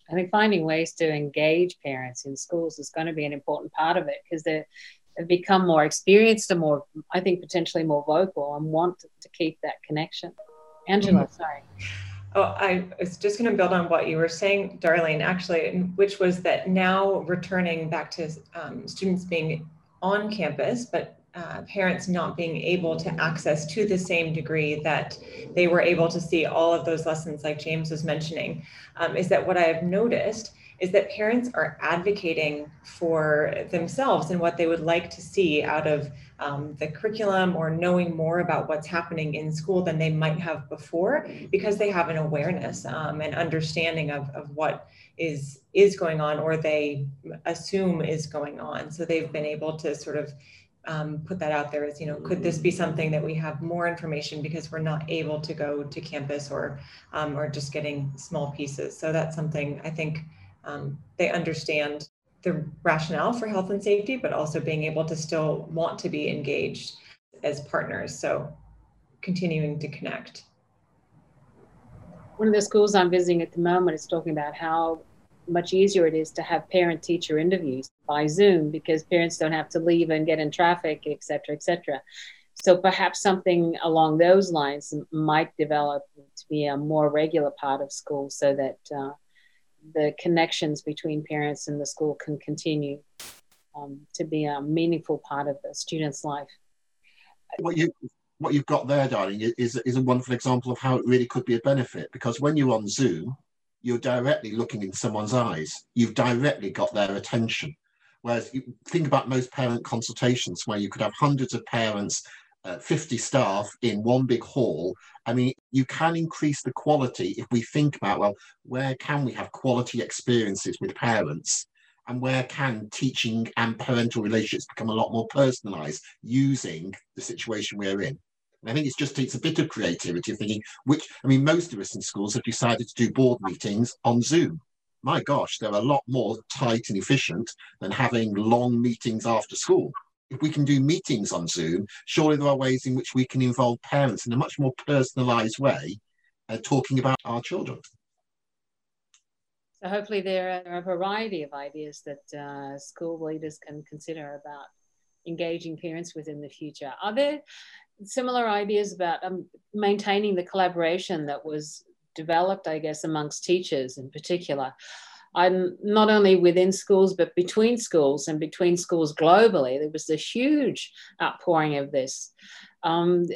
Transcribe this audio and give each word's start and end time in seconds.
I 0.10 0.14
think 0.14 0.32
finding 0.32 0.66
ways 0.66 0.94
to 0.96 1.12
engage 1.12 1.78
parents 1.86 2.26
in 2.26 2.36
schools 2.36 2.80
is 2.80 2.90
going 2.90 3.08
to 3.08 3.14
be 3.14 3.26
an 3.26 3.34
important 3.34 3.72
part 3.74 3.98
of 3.98 4.08
it 4.08 4.18
because 4.24 4.44
they've 4.44 5.28
become 5.28 5.68
more 5.68 5.86
experienced 5.86 6.50
and 6.50 6.60
more, 6.60 6.86
I 7.14 7.20
think, 7.20 7.42
potentially 7.42 7.84
more 7.84 8.04
vocal 8.08 8.56
and 8.56 8.66
want 8.66 9.00
to 9.00 9.30
keep 9.30 9.60
that 9.62 9.76
connection. 9.88 10.32
Angela, 10.88 11.26
mm-hmm. 11.26 11.34
sorry. 11.34 11.64
Oh, 12.36 12.44
I 12.44 12.86
was 13.00 13.18
just 13.18 13.40
going 13.40 13.50
to 13.50 13.58
build 13.58 13.74
on 13.74 13.90
what 13.90 14.08
you 14.08 14.18
were 14.18 14.30
saying, 14.30 14.80
Darlene, 14.80 15.22
actually, 15.22 15.80
which 15.96 16.20
was 16.20 16.42
that 16.44 16.70
now 16.70 17.22
returning 17.22 17.90
back 17.90 18.12
to 18.12 18.32
um, 18.54 18.88
students 18.88 19.26
being 19.26 19.68
on 20.02 20.32
campus, 20.32 20.86
but 20.86 21.20
uh, 21.36 21.62
parents 21.68 22.08
not 22.08 22.36
being 22.36 22.58
able 22.58 22.96
to 22.96 23.10
access 23.22 23.66
to 23.68 23.86
the 23.86 23.98
same 23.98 24.34
degree 24.34 24.82
that 24.82 25.18
they 25.54 25.68
were 25.68 25.82
able 25.82 26.08
to 26.08 26.20
see 26.20 26.46
all 26.46 26.74
of 26.74 26.86
those 26.86 27.06
lessons 27.06 27.44
like 27.44 27.60
James 27.60 27.92
was 27.92 28.04
mentioning, 28.04 28.66
um, 28.98 29.16
is 29.16 29.28
that 29.30 29.46
what 29.46 29.58
I 29.58 29.64
have 29.64 29.84
noticed 29.84 30.54
is 30.80 30.92
that 30.92 31.12
parents 31.12 31.50
are 31.54 31.78
advocating 31.82 32.72
for 32.84 33.54
themselves 33.70 34.32
and 34.32 34.40
what 34.40 34.58
they 34.58 34.66
would 34.66 34.80
like 34.80 35.10
to 35.10 35.22
see 35.22 35.62
out 35.62 35.86
of 35.86 36.10
um, 36.40 36.74
the 36.80 36.88
curriculum 36.88 37.56
or 37.56 37.70
knowing 37.70 38.16
more 38.16 38.40
about 38.40 38.70
what's 38.70 38.88
happening 38.88 39.36
in 39.36 39.52
school 39.52 39.82
than 39.82 40.00
they 40.00 40.10
might 40.10 40.40
have 40.40 40.70
before 40.70 41.28
because 41.52 41.78
they 41.78 41.90
have 41.90 42.10
an 42.10 42.18
awareness 42.18 42.86
um, 42.86 43.22
and 43.22 43.36
understanding 43.36 44.10
of, 44.10 44.30
of 44.30 44.50
what 44.56 44.90
is 45.20 45.60
is 45.74 45.98
going 45.98 46.22
on 46.22 46.40
or 46.40 46.58
they 46.58 47.06
assume 47.46 48.02
is 48.02 48.26
going 48.26 48.60
on. 48.60 48.90
So 48.90 49.06
they've 49.06 49.32
been 49.32 49.46
able 49.46 49.78
to 49.78 49.94
sort 49.94 50.18
of 50.18 50.34
um, 50.88 51.22
put 51.26 51.38
that 51.40 51.52
out 51.52 51.72
there 51.72 51.86
as 51.86 52.00
you 52.00 52.08
know 52.08 52.16
could 52.16 52.42
this 52.42 52.58
be 52.58 52.72
something 52.72 53.12
that 53.12 53.24
we 53.24 53.34
have 53.36 53.62
more 53.62 53.88
information 53.88 54.42
because 54.42 54.72
we're 54.72 54.80
not 54.80 55.04
able 55.10 55.40
to 55.42 55.54
go 55.54 55.84
to 55.84 56.02
campus 56.02 56.50
or 56.50 56.80
um, 57.14 57.38
or 57.38 57.50
just 57.50 57.72
getting 57.74 58.12
small 58.16 58.52
pieces. 58.52 58.98
So 58.98 59.12
that's 59.12 59.36
something 59.36 59.82
i 59.84 59.90
think 59.90 60.20
um, 60.64 60.98
they 61.18 61.30
understand 61.30 62.10
the 62.42 62.66
rationale 62.84 63.34
for 63.34 63.48
health 63.48 63.70
and 63.70 63.84
safety 63.84 64.16
but 64.16 64.32
also 64.32 64.60
being 64.60 64.84
able 64.84 65.04
to 65.06 65.16
still 65.16 65.68
want 65.72 66.00
to 66.00 66.10
be 66.10 66.30
engaged 66.30 66.96
as 67.44 67.62
partners. 67.62 68.18
So 68.18 68.52
continuing 69.22 69.80
to 69.80 69.88
connect. 69.90 70.46
One 72.38 72.48
of 72.48 72.54
the 72.54 72.62
schools 72.62 72.96
i'm 72.96 73.10
visiting 73.10 73.42
at 73.42 73.52
the 73.52 73.60
moment 73.60 73.96
is 73.96 74.08
talking 74.08 74.32
about 74.32 74.56
how 74.56 75.02
much 75.50 75.74
easier 75.74 76.06
it 76.08 76.14
is 76.14 76.32
to 76.32 76.42
have 76.42 76.70
parent 76.70 77.02
teacher 77.02 77.38
interviews 77.38 77.90
by 78.08 78.28
Zoom 78.28 78.72
because 78.72 79.04
parents 79.04 79.38
don't 79.38 79.52
have 79.52 79.70
to 79.70 79.80
leave 79.80 80.10
and 80.10 80.26
get 80.26 80.40
in 80.40 80.52
traffic, 80.52 81.04
et 81.06 81.24
cetera, 81.24 81.56
et 81.56 81.64
cetera. 81.64 82.02
So 82.56 82.78
perhaps 82.78 83.22
something 83.22 83.78
along 83.84 84.18
those 84.18 84.52
lines 84.52 84.94
might 85.12 85.56
develop 85.58 86.04
to 86.16 86.46
be 86.50 86.66
a 86.66 86.76
more 86.76 87.10
regular 87.10 87.52
part 87.52 87.82
of 87.82 87.92
school 87.92 88.30
so 88.30 88.54
that 88.56 88.80
uh, 88.96 89.12
the 89.94 90.14
connections 90.20 90.82
between 90.82 91.24
parents 91.24 91.68
and 91.68 91.80
the 91.80 91.86
school 91.86 92.16
can 92.16 92.38
continue 92.40 93.00
um, 93.76 94.02
to 94.16 94.26
be 94.26 94.46
a 94.46 94.62
meaningful 94.62 95.22
part 95.28 95.48
of 95.48 95.58
the 95.64 95.74
student's 95.74 96.24
life. 96.24 96.50
What 97.60 97.78
you 97.78 97.92
what 98.40 98.54
you've 98.54 98.66
got 98.66 98.88
there, 98.88 99.08
Darlene, 99.08 99.54
is 99.58 99.76
is 99.78 99.96
a 99.96 100.02
wonderful 100.02 100.34
example 100.34 100.72
of 100.72 100.80
how 100.80 100.98
it 100.98 101.06
really 101.06 101.26
could 101.26 101.46
be 101.46 101.56
a 101.56 101.60
benefit 101.60 102.12
because 102.12 102.42
when 102.42 102.58
you're 102.58 102.76
on 102.76 102.88
Zoom, 102.88 103.36
you're 103.82 104.00
directly 104.00 104.52
looking 104.52 104.84
in 104.84 104.94
someone's 104.94 105.34
eyes. 105.34 105.74
You've 105.96 106.14
directly 106.14 106.70
got 106.70 106.94
their 106.94 107.16
attention. 107.16 107.76
Whereas 108.22 108.52
you 108.54 108.64
think 108.86 109.08
about 109.08 109.30
most 109.30 109.52
parent 109.52 109.84
consultations 109.86 110.64
where 110.66 110.78
you 110.78 110.90
could 110.90 111.02
have 111.02 111.14
hundreds 111.18 111.54
of 111.54 111.66
parents, 111.66 112.22
uh, 112.66 112.78
50 112.78 113.18
staff 113.18 113.70
in 113.82 114.04
one 114.04 114.26
big 114.26 114.44
hall. 114.44 114.96
I 115.26 115.34
mean, 115.34 115.54
you 115.72 115.86
can 115.86 116.16
increase 116.16 116.62
the 116.62 116.74
quality 116.74 117.36
if 117.38 117.46
we 117.52 117.62
think 117.62 117.96
about, 117.96 118.20
well, 118.20 118.36
where 118.64 118.96
can 118.96 119.24
we 119.24 119.32
have 119.34 119.52
quality 119.52 120.02
experiences 120.02 120.78
with 120.82 120.96
parents? 120.96 121.68
And 122.08 122.20
where 122.20 122.44
can 122.44 122.90
teaching 122.92 123.48
and 123.56 123.78
parental 123.78 124.24
relationships 124.24 124.66
become 124.66 124.90
a 124.90 124.94
lot 124.94 125.14
more 125.14 125.28
personalized 125.28 126.04
using 126.22 126.94
the 127.16 127.22
situation 127.22 127.78
we're 127.78 128.02
in? 128.02 128.20
I 128.66 128.74
think 128.74 128.86
it's 128.86 128.98
just 128.98 129.16
takes 129.16 129.36
a 129.36 129.40
bit 129.40 129.60
of 129.60 129.70
creativity 129.70 130.32
of 130.32 130.38
thinking 130.38 130.62
which 130.86 131.08
I 131.24 131.28
mean 131.28 131.44
most 131.44 131.74
of 131.74 131.80
us 131.80 131.96
in 131.96 132.02
schools 132.02 132.34
have 132.34 132.44
decided 132.44 132.88
to 132.88 132.96
do 132.96 133.12
board 133.12 133.40
meetings 133.42 133.96
on 134.04 134.22
Zoom. 134.22 134.60
My 135.02 135.22
gosh, 135.24 135.58
they're 135.58 135.70
a 135.70 135.80
lot 135.80 136.04
more 136.08 136.38
tight 136.54 136.90
and 136.90 136.98
efficient 136.98 137.50
than 137.80 137.92
having 137.92 138.34
long 138.36 138.82
meetings 138.82 139.26
after 139.26 139.56
school. 139.56 139.92
If 140.30 140.42
we 140.42 140.50
can 140.50 140.66
do 140.66 140.82
meetings 140.82 141.32
on 141.32 141.48
Zoom, 141.48 141.88
surely 142.06 142.36
there 142.36 142.50
are 142.50 142.58
ways 142.58 142.86
in 142.86 142.96
which 142.96 143.16
we 143.16 143.26
can 143.26 143.42
involve 143.42 143.82
parents 143.82 144.28
in 144.28 144.34
a 144.34 144.38
much 144.38 144.60
more 144.60 144.74
personalized 144.86 145.58
way, 145.58 146.00
uh, 146.50 146.58
talking 146.64 147.00
about 147.00 147.18
our 147.24 147.42
children. 147.42 147.80
So 149.82 149.90
hopefully 149.90 150.20
there 150.20 150.62
are 150.68 150.80
a 150.80 150.82
variety 150.82 151.44
of 151.44 151.54
ideas 151.54 152.04
that 152.06 152.38
uh, 152.38 152.78
school 152.78 153.24
leaders 153.24 153.58
can 153.66 153.84
consider 153.90 154.42
about 154.44 154.66
engaging 155.26 155.78
parents 155.78 156.14
with 156.14 156.28
in 156.28 156.42
the 156.42 156.50
future. 156.50 156.94
Are 157.02 157.16
there 157.16 157.42
similar 158.04 158.48
ideas 158.48 158.94
about 158.94 159.24
um, 159.24 159.46
maintaining 159.74 160.36
the 160.36 160.44
collaboration 160.44 161.26
that 161.28 161.46
was 161.46 161.84
developed, 162.16 162.68
I 162.68 162.80
guess, 162.80 163.04
amongst 163.04 163.44
teachers 163.44 163.98
in 163.98 164.10
particular. 164.10 164.74
I'm 165.36 165.78
not 165.84 166.10
only 166.10 166.36
within 166.36 166.72
schools, 166.72 167.14
but 167.14 167.36
between 167.36 167.78
schools 167.78 168.28
and 168.28 168.40
between 168.40 168.78
schools 168.78 169.14
globally. 169.14 169.80
There 169.80 169.90
was 169.92 170.10
a 170.10 170.16
huge 170.16 170.92
outpouring 171.22 171.78
of 171.78 171.92
this. 171.92 172.34
Um, 172.84 173.28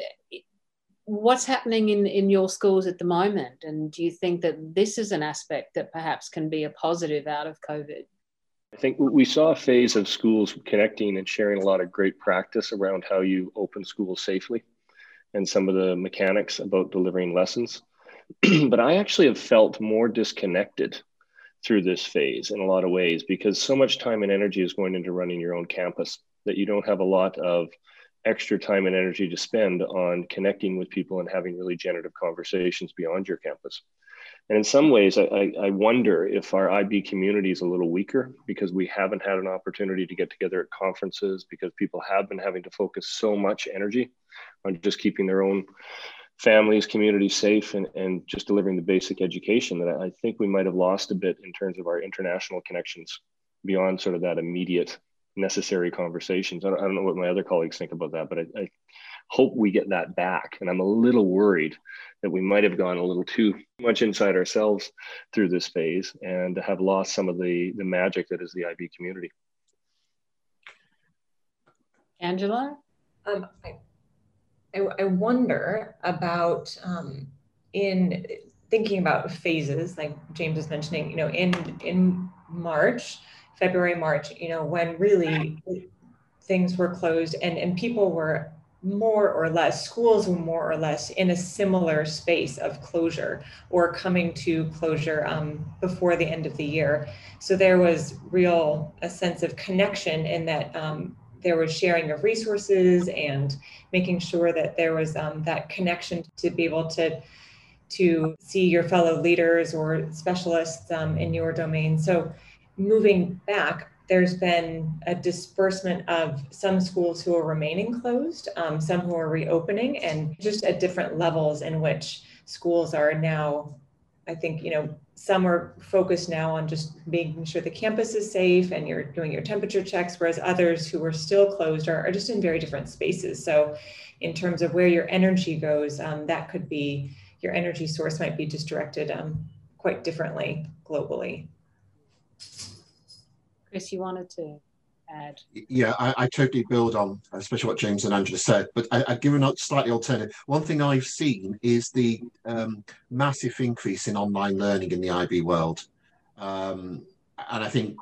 what's 1.06 1.46
happening 1.46 1.90
in, 1.90 2.08
in 2.08 2.30
your 2.30 2.50
schools 2.50 2.88
at 2.88 2.98
the 2.98 3.06
moment? 3.06 3.64
And 3.64 3.92
do 3.92 4.04
you 4.04 4.12
think 4.12 4.42
that 4.42 4.58
this 4.74 4.98
is 4.98 5.12
an 5.12 5.22
aspect 5.22 5.76
that 5.76 5.92
perhaps 5.92 6.30
can 6.30 6.50
be 6.50 6.64
a 6.64 6.72
positive 6.72 7.28
out 7.28 7.48
of 7.48 7.62
COVID? 7.62 8.06
I 8.74 8.76
think 8.76 8.98
we 9.00 9.24
saw 9.24 9.52
a 9.52 9.56
phase 9.56 9.96
of 9.96 10.08
schools 10.08 10.58
connecting 10.66 11.18
and 11.18 11.30
sharing 11.30 11.62
a 11.62 11.66
lot 11.66 11.80
of 11.80 11.92
great 11.92 12.18
practice 12.18 12.74
around 12.74 13.06
how 13.08 13.22
you 13.22 13.54
open 13.56 13.86
schools 13.86 14.22
safely 14.22 14.64
and 15.36 15.48
some 15.48 15.70
of 15.70 15.76
the 15.76 15.96
mechanics 15.96 16.60
about 16.60 16.92
delivering 16.92 17.36
lessons. 17.36 17.84
but 18.70 18.80
I 18.80 18.96
actually 18.96 19.28
have 19.28 19.38
felt 19.38 19.80
more 19.80 20.08
disconnected 20.08 21.00
through 21.64 21.84
this 21.84 22.04
phase 22.04 22.50
in 22.50 22.60
a 22.60 22.66
lot 22.66 22.84
of 22.84 22.90
ways 22.90 23.24
because 23.24 23.62
so 23.62 23.76
much 23.76 24.00
time 24.00 24.24
and 24.24 24.32
energy 24.32 24.64
is 24.64 24.74
going 24.74 24.96
into 24.96 25.12
running 25.12 25.40
your 25.40 25.54
own 25.54 25.66
campus 25.66 26.18
that 26.46 26.58
you 26.58 26.66
don't 26.66 26.88
have 26.88 27.00
a 27.00 27.06
lot 27.06 27.38
of 27.38 27.68
extra 28.26 28.58
time 28.58 28.88
and 28.88 28.96
energy 28.96 29.30
to 29.30 29.38
spend 29.38 29.84
on 29.84 30.26
connecting 30.30 30.78
with 30.78 30.90
people 30.90 31.20
and 31.20 31.30
having 31.32 31.58
really 31.58 31.76
generative 31.76 32.14
conversations 32.16 32.92
beyond 32.94 33.28
your 33.28 33.38
campus. 33.38 33.84
And 34.50 34.58
in 34.58 34.64
some 34.64 34.90
ways, 34.90 35.18
I, 35.18 35.54
I 35.60 35.70
wonder 35.70 36.28
if 36.28 36.54
our 36.54 36.70
IB 36.70 37.04
community 37.04 37.52
is 37.52 37.62
a 37.62 37.66
little 37.66 37.90
weaker 37.90 38.36
because 38.46 38.74
we 38.74 38.86
haven't 38.88 39.24
had 39.24 39.38
an 39.38 39.48
opportunity 39.48 40.06
to 40.06 40.16
get 40.16 40.30
together 40.30 40.62
at 40.62 40.70
conferences 40.70 41.46
because 41.50 41.72
people 41.78 42.02
have 42.08 42.28
been 42.28 42.40
having 42.40 42.64
to 42.64 42.70
focus 42.70 43.08
so 43.08 43.38
much 43.38 43.68
energy 43.74 44.12
on 44.66 44.80
just 44.82 45.00
keeping 45.00 45.28
their 45.28 45.44
own 45.44 45.66
families, 46.40 46.86
communities 46.86 47.36
safe, 47.36 47.74
and, 47.74 47.88
and 47.96 48.24
just 48.28 48.48
delivering 48.48 48.76
the 48.76 48.82
basic 48.82 49.22
education 49.22 49.80
that 49.80 49.88
I 49.88 50.12
think 50.22 50.38
we 50.40 50.48
might 50.48 50.66
have 50.66 50.76
lost 50.76 51.12
a 51.12 51.16
bit 51.16 51.38
in 51.44 51.54
terms 51.54 51.80
of 51.80 51.88
our 51.88 52.02
international 52.02 52.62
connections 52.68 53.20
beyond 53.64 54.02
sort 54.02 54.16
of 54.16 54.22
that 54.22 54.40
immediate 54.40 54.98
necessary 55.38 55.90
conversations. 55.90 56.66
I 56.66 56.70
don't, 56.70 56.80
I 56.80 56.84
don't 56.84 56.96
know 56.96 57.04
what 57.04 57.16
my 57.16 57.30
other 57.30 57.44
colleagues 57.44 57.78
think 57.78 57.94
about 57.94 58.12
that, 58.12 58.30
but 58.30 58.40
I, 58.40 58.46
I 58.58 58.70
hope 59.28 59.56
we 59.56 59.72
get 59.72 59.90
that 59.90 60.16
back. 60.16 60.58
And 60.62 60.70
I'm 60.70 60.80
a 60.80 60.86
little 60.86 61.26
worried 61.26 61.76
that 62.22 62.30
we 62.30 62.42
might 62.42 62.64
have 62.64 62.78
gone 62.78 62.98
a 62.98 63.04
little 63.04 63.24
too 63.24 63.56
much 63.80 64.02
inside 64.02 64.36
ourselves 64.36 64.92
through 65.34 65.50
this 65.50 65.68
phase 65.68 66.16
and 66.22 66.58
have 66.58 66.80
lost 66.80 67.14
some 67.14 67.30
of 67.30 67.38
the, 67.38 67.74
the 67.76 67.84
magic 67.84 68.30
that 68.30 68.42
is 68.42 68.54
the 68.54 68.66
IB 68.66 68.90
community. 68.96 69.32
Angela? 72.20 72.78
Um, 73.26 73.48
I, 73.66 73.76
I, 74.76 74.88
I, 75.00 75.04
wonder 75.04 75.96
about 76.04 76.76
um, 76.84 77.28
in 77.74 78.26
thinking 78.70 79.00
about 79.00 79.32
phases, 79.32 79.98
like 79.98 80.16
James 80.34 80.58
was 80.58 80.70
mentioning, 80.70 81.12
you 81.12 81.18
know, 81.18 81.30
in 81.30 81.54
in 81.84 82.30
March, 82.50 83.20
February, 83.60 83.96
March, 83.96 84.32
you 84.32 84.50
know, 84.50 84.64
when 84.64 84.98
really 84.98 85.62
things 86.44 86.78
were 86.78 86.90
closed 86.90 87.36
and, 87.42 87.58
and 87.58 87.78
people 87.78 88.12
were 88.12 88.52
more 88.84 89.32
or 89.32 89.50
less, 89.50 89.86
schools 89.86 90.28
were 90.28 90.36
more 90.36 90.72
or 90.72 90.78
less 90.78 91.10
in 91.12 91.32
a 91.32 91.36
similar 91.36 92.06
space 92.06 92.58
of 92.58 92.82
closure 92.82 93.44
or 93.70 93.94
coming 93.94 94.34
to 94.34 94.66
closure 94.66 95.26
um, 95.26 95.66
before 95.80 96.16
the 96.18 96.26
end 96.26 96.46
of 96.46 96.58
the 96.58 96.66
year. 96.66 97.08
So 97.40 97.56
there 97.56 97.78
was 97.78 98.16
real 98.30 98.94
a 99.02 99.10
sense 99.10 99.42
of 99.42 99.56
connection 99.56 100.26
in 100.26 100.46
that 100.46 100.76
um, 100.76 101.16
there 101.42 101.58
was 101.58 101.76
sharing 101.76 102.12
of 102.12 102.24
resources 102.24 103.10
and 103.10 103.56
making 103.92 104.20
sure 104.20 104.52
that 104.54 104.76
there 104.76 104.94
was 104.94 105.16
um, 105.16 105.44
that 105.44 105.70
connection 105.70 106.24
to 106.38 106.50
be 106.50 106.64
able 106.66 106.88
to 106.92 107.22
to 107.90 108.36
see 108.40 108.66
your 108.66 108.84
fellow 108.84 109.22
leaders 109.22 109.74
or 109.76 110.08
specialists 110.12 110.90
um, 110.90 111.16
in 111.18 111.32
your 111.32 111.52
domain. 111.52 112.00
So 112.00 112.34
moving 112.76 113.40
back, 113.46 113.93
there's 114.10 114.36
been 114.36 115.02
a 115.08 115.16
disbursement 115.16 116.08
of 116.10 116.42
some 116.52 116.80
schools 116.82 117.24
who 117.24 117.36
are 117.36 117.46
remaining 117.46 118.02
closed, 118.02 118.50
um, 118.58 118.82
some 118.82 119.02
who 119.02 119.16
are 119.16 119.30
reopening, 119.30 119.98
and 120.00 120.36
just 120.40 120.64
at 120.66 120.80
different 120.80 121.18
levels 121.18 121.62
in 121.62 121.80
which 121.80 122.24
schools 122.46 122.94
are 122.94 123.14
now. 123.14 123.76
I 124.28 124.36
think, 124.36 124.64
you 124.64 124.72
know, 124.72 124.96
some 125.16 125.46
are 125.46 125.74
focused 125.80 126.30
now 126.30 126.56
on 126.56 126.68
just 126.68 126.94
making 127.08 127.46
sure 127.46 127.62
the 127.62 127.70
campus 127.70 128.16
is 128.16 128.30
safe 128.30 128.72
and 128.72 128.88
you're 128.88 129.04
doing 129.04 129.32
your 129.32 129.42
temperature 129.42 129.84
checks, 129.84 130.20
whereas 130.20 130.40
others 130.42 130.88
who 130.88 131.04
are 131.04 131.14
still 131.14 131.56
closed 131.56 131.88
are, 131.88 132.06
are 132.06 132.12
just 132.12 132.30
in 132.30 132.42
very 132.42 132.60
different 132.60 132.90
spaces. 132.90 133.44
So, 133.44 133.76
in 134.22 134.34
terms 134.34 134.62
of 134.62 134.74
where 134.74 134.88
your 134.88 135.10
energy 135.10 135.58
goes, 135.58 136.00
um, 136.00 136.26
that 136.28 136.50
could 136.50 136.70
be 136.70 137.12
your 137.42 137.54
energy 137.54 137.88
source 137.88 138.20
might 138.20 138.38
be 138.38 138.46
just 138.46 138.68
directed 138.68 139.12
um, 139.12 139.46
quite 139.78 140.04
differently 140.04 140.66
globally. 140.86 141.48
Chris, 143.74 143.92
you 143.92 144.02
wanted 144.02 144.30
to 144.30 144.60
add? 145.10 145.42
Yeah, 145.68 145.96
I, 145.98 146.14
I 146.16 146.28
totally 146.28 146.64
build 146.70 146.96
on, 146.96 147.20
especially 147.32 147.70
what 147.70 147.80
James 147.80 148.06
and 148.06 148.14
Angela 148.14 148.38
said, 148.38 148.68
but 148.76 148.86
I, 148.92 149.04
I'd 149.08 149.20
give 149.20 149.34
a 149.34 149.58
slightly 149.58 149.90
alternative. 149.90 150.32
One 150.46 150.62
thing 150.62 150.80
I've 150.80 151.08
seen 151.08 151.58
is 151.64 151.90
the 151.90 152.22
um, 152.46 152.84
massive 153.10 153.60
increase 153.60 154.08
in 154.08 154.16
online 154.16 154.60
learning 154.60 154.92
in 154.92 155.02
the 155.02 155.10
IB 155.10 155.42
world. 155.42 155.88
Um, 156.38 157.02
and 157.50 157.64
I 157.64 157.68
think 157.68 157.98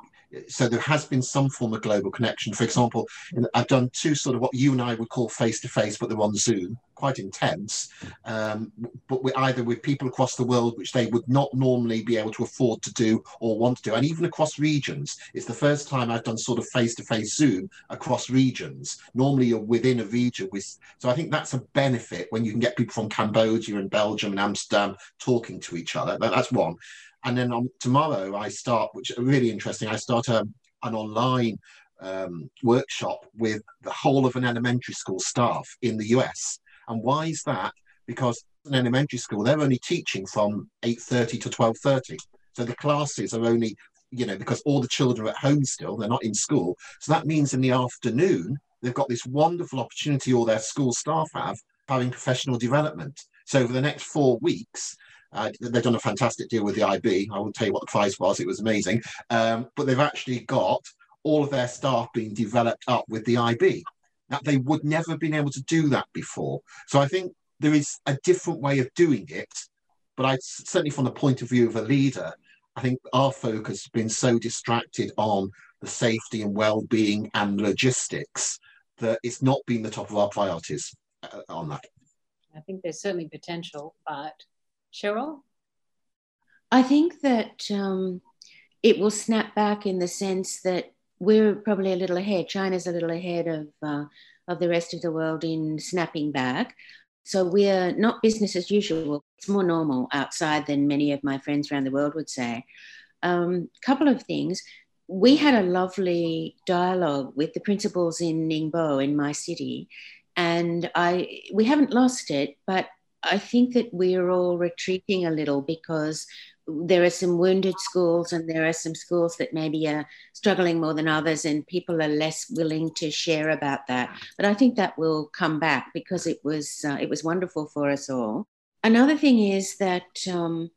so 0.48 0.68
there 0.68 0.80
has 0.80 1.04
been 1.04 1.22
some 1.22 1.48
form 1.50 1.74
of 1.74 1.82
global 1.82 2.10
connection. 2.10 2.52
For 2.52 2.64
example, 2.64 3.08
I've 3.54 3.66
done 3.66 3.90
two 3.92 4.14
sort 4.14 4.36
of 4.36 4.42
what 4.42 4.54
you 4.54 4.72
and 4.72 4.82
I 4.82 4.94
would 4.94 5.08
call 5.08 5.28
face 5.28 5.60
to 5.60 5.68
face, 5.68 5.98
but 5.98 6.08
they're 6.08 6.20
on 6.20 6.34
Zoom 6.34 6.78
quite 7.02 7.18
intense, 7.18 7.88
um, 8.26 8.70
but 9.08 9.24
with 9.24 9.36
either 9.36 9.64
with 9.64 9.82
people 9.82 10.06
across 10.06 10.36
the 10.36 10.44
world, 10.44 10.78
which 10.78 10.92
they 10.92 11.06
would 11.06 11.28
not 11.28 11.52
normally 11.52 12.00
be 12.00 12.16
able 12.16 12.30
to 12.30 12.44
afford 12.44 12.80
to 12.80 12.92
do 12.94 13.20
or 13.40 13.58
want 13.58 13.76
to 13.76 13.82
do, 13.82 13.94
and 13.94 14.06
even 14.06 14.24
across 14.24 14.56
regions. 14.60 15.18
It's 15.34 15.44
the 15.46 15.52
first 15.52 15.88
time 15.88 16.12
I've 16.12 16.22
done 16.22 16.38
sort 16.38 16.60
of 16.60 16.68
face-to-face 16.68 17.34
Zoom 17.34 17.68
across 17.90 18.30
regions. 18.30 18.98
Normally 19.14 19.46
you're 19.46 19.58
within 19.58 19.98
a 19.98 20.04
region 20.04 20.48
with, 20.52 20.78
so 20.98 21.10
I 21.10 21.14
think 21.14 21.32
that's 21.32 21.54
a 21.54 21.64
benefit 21.74 22.28
when 22.30 22.44
you 22.44 22.52
can 22.52 22.60
get 22.60 22.76
people 22.76 22.94
from 22.94 23.08
Cambodia 23.08 23.78
and 23.78 23.90
Belgium 23.90 24.30
and 24.30 24.40
Amsterdam 24.40 24.96
talking 25.18 25.58
to 25.58 25.76
each 25.76 25.96
other. 25.96 26.16
That's 26.20 26.52
one. 26.52 26.76
And 27.24 27.36
then 27.36 27.52
on 27.52 27.68
tomorrow 27.80 28.36
I 28.36 28.48
start, 28.48 28.90
which 28.92 29.10
is 29.10 29.18
really 29.18 29.50
interesting. 29.50 29.88
I 29.88 29.96
start 29.96 30.28
a, 30.28 30.40
um, 30.40 30.54
an 30.82 30.94
online 30.94 31.58
um, 32.00 32.50
workshop 32.62 33.24
with 33.36 33.62
the 33.82 33.90
whole 33.90 34.26
of 34.26 34.34
an 34.36 34.44
elementary 34.44 34.94
school 34.94 35.20
staff 35.20 35.68
in 35.82 35.96
the 35.96 36.06
US. 36.08 36.58
And 36.88 37.02
why 37.02 37.26
is 37.26 37.42
that? 37.44 37.72
Because 38.06 38.44
an 38.64 38.74
elementary 38.74 39.18
school, 39.18 39.42
they're 39.42 39.60
only 39.60 39.78
teaching 39.78 40.26
from 40.26 40.68
8.30 40.82 41.40
to 41.42 41.48
12.30. 41.48 42.16
So 42.54 42.64
the 42.64 42.76
classes 42.76 43.34
are 43.34 43.44
only, 43.46 43.76
you 44.10 44.26
know, 44.26 44.36
because 44.36 44.60
all 44.62 44.80
the 44.80 44.88
children 44.88 45.26
are 45.26 45.30
at 45.30 45.36
home 45.36 45.64
still, 45.64 45.96
they're 45.96 46.08
not 46.08 46.24
in 46.24 46.34
school. 46.34 46.76
So 47.00 47.12
that 47.12 47.26
means 47.26 47.54
in 47.54 47.60
the 47.60 47.70
afternoon, 47.70 48.58
they've 48.82 48.92
got 48.92 49.08
this 49.08 49.24
wonderful 49.26 49.80
opportunity 49.80 50.34
all 50.34 50.44
their 50.44 50.58
school 50.58 50.92
staff 50.92 51.28
have 51.34 51.56
having 51.88 52.10
professional 52.10 52.58
development. 52.58 53.20
So 53.46 53.66
for 53.66 53.72
the 53.72 53.80
next 53.80 54.04
four 54.04 54.38
weeks, 54.40 54.96
uh, 55.32 55.50
they've 55.60 55.82
done 55.82 55.94
a 55.94 56.00
fantastic 56.00 56.48
deal 56.48 56.64
with 56.64 56.74
the 56.74 56.82
IB. 56.82 57.30
I 57.32 57.38
won't 57.38 57.54
tell 57.54 57.66
you 57.66 57.72
what 57.72 57.80
the 57.80 57.90
price 57.90 58.18
was; 58.18 58.40
it 58.40 58.46
was 58.46 58.60
amazing. 58.60 59.02
Um, 59.30 59.68
but 59.76 59.86
they've 59.86 59.98
actually 59.98 60.40
got 60.40 60.82
all 61.24 61.44
of 61.44 61.50
their 61.50 61.68
staff 61.68 62.08
being 62.12 62.34
developed 62.34 62.84
up 62.88 63.04
with 63.08 63.24
the 63.24 63.36
IB. 63.36 63.84
That 64.28 64.44
they 64.44 64.58
would 64.58 64.84
never 64.84 65.10
have 65.10 65.20
been 65.20 65.34
able 65.34 65.50
to 65.50 65.62
do 65.62 65.88
that 65.90 66.06
before. 66.12 66.60
So 66.88 67.00
I 67.00 67.06
think 67.06 67.32
there 67.60 67.74
is 67.74 67.98
a 68.06 68.18
different 68.24 68.60
way 68.60 68.78
of 68.80 68.92
doing 68.94 69.26
it. 69.28 69.52
But 70.16 70.26
I 70.26 70.38
certainly, 70.40 70.90
from 70.90 71.04
the 71.04 71.10
point 71.10 71.42
of 71.42 71.48
view 71.48 71.68
of 71.68 71.76
a 71.76 71.82
leader, 71.82 72.32
I 72.76 72.80
think 72.80 72.98
our 73.12 73.32
focus 73.32 73.82
has 73.82 73.90
been 73.90 74.08
so 74.08 74.38
distracted 74.38 75.12
on 75.16 75.50
the 75.80 75.86
safety 75.86 76.42
and 76.42 76.54
well-being 76.54 77.30
and 77.34 77.60
logistics 77.60 78.58
that 78.98 79.18
it's 79.22 79.42
not 79.42 79.60
been 79.66 79.82
the 79.82 79.90
top 79.90 80.10
of 80.10 80.16
our 80.16 80.28
priorities 80.28 80.94
uh, 81.22 81.40
on 81.48 81.68
that. 81.70 81.84
I 82.56 82.60
think 82.60 82.82
there's 82.82 83.00
certainly 83.00 83.28
potential, 83.28 83.94
but 84.06 84.34
Cheryl? 84.92 85.40
I 86.70 86.82
think 86.82 87.20
that 87.20 87.66
um, 87.70 88.20
it 88.82 88.98
will 88.98 89.10
snap 89.10 89.54
back 89.54 89.86
in 89.86 89.98
the 89.98 90.08
sense 90.08 90.62
that 90.62 90.92
we're 91.18 91.54
probably 91.54 91.92
a 91.92 91.96
little 91.96 92.16
ahead. 92.16 92.48
China's 92.48 92.86
a 92.86 92.92
little 92.92 93.10
ahead 93.10 93.46
of 93.46 93.68
uh, 93.82 94.04
of 94.48 94.58
the 94.58 94.68
rest 94.68 94.92
of 94.92 95.00
the 95.02 95.12
world 95.12 95.44
in 95.44 95.78
snapping 95.78 96.32
back. 96.32 96.74
So 97.24 97.44
we're 97.44 97.92
not 97.92 98.22
business 98.22 98.56
as 98.56 98.70
usual. 98.70 99.24
It's 99.38 99.48
more 99.48 99.62
normal 99.62 100.08
outside 100.12 100.66
than 100.66 100.88
many 100.88 101.12
of 101.12 101.22
my 101.22 101.38
friends 101.38 101.70
around 101.70 101.84
the 101.84 101.92
world 101.92 102.14
would 102.14 102.28
say. 102.28 102.64
A 103.22 103.28
um, 103.28 103.70
couple 103.82 104.08
of 104.08 104.24
things. 104.24 104.60
We 105.06 105.36
had 105.36 105.54
a 105.54 105.68
lovely 105.68 106.56
dialogue 106.66 107.34
with 107.36 107.52
the 107.52 107.60
principals 107.60 108.20
in 108.20 108.48
Ningbo, 108.48 109.02
in 109.02 109.16
my 109.16 109.32
city, 109.32 109.88
and 110.36 110.90
I 110.94 111.42
we 111.52 111.64
haven't 111.64 111.92
lost 111.92 112.30
it, 112.30 112.56
but 112.66 112.86
I 113.24 113.38
think 113.38 113.74
that 113.74 113.88
we're 113.92 114.30
all 114.30 114.58
retreating 114.58 115.26
a 115.26 115.30
little 115.30 115.62
because 115.62 116.26
there 116.66 117.02
are 117.02 117.10
some 117.10 117.38
wounded 117.38 117.78
schools 117.78 118.32
and 118.32 118.48
there 118.48 118.66
are 118.68 118.72
some 118.72 118.94
schools 118.94 119.36
that 119.36 119.52
maybe 119.52 119.86
are 119.88 120.06
struggling 120.32 120.80
more 120.80 120.94
than 120.94 121.08
others 121.08 121.44
and 121.44 121.66
people 121.66 122.00
are 122.02 122.08
less 122.08 122.46
willing 122.50 122.92
to 122.94 123.10
share 123.10 123.50
about 123.50 123.86
that. 123.88 124.16
But 124.36 124.46
i 124.46 124.54
think 124.54 124.76
that 124.76 124.96
will 124.98 125.28
come 125.36 125.58
back 125.58 125.90
because 125.92 126.26
it 126.26 126.38
was 126.44 126.84
uh, 126.84 126.98
it 127.00 127.08
was 127.08 127.24
wonderful 127.24 127.66
for 127.66 127.90
us 127.90 128.08
all. 128.08 128.46
Another 128.84 129.16
thing 129.16 129.40
is 129.40 129.76
that 129.78 130.06
um, 130.30 130.70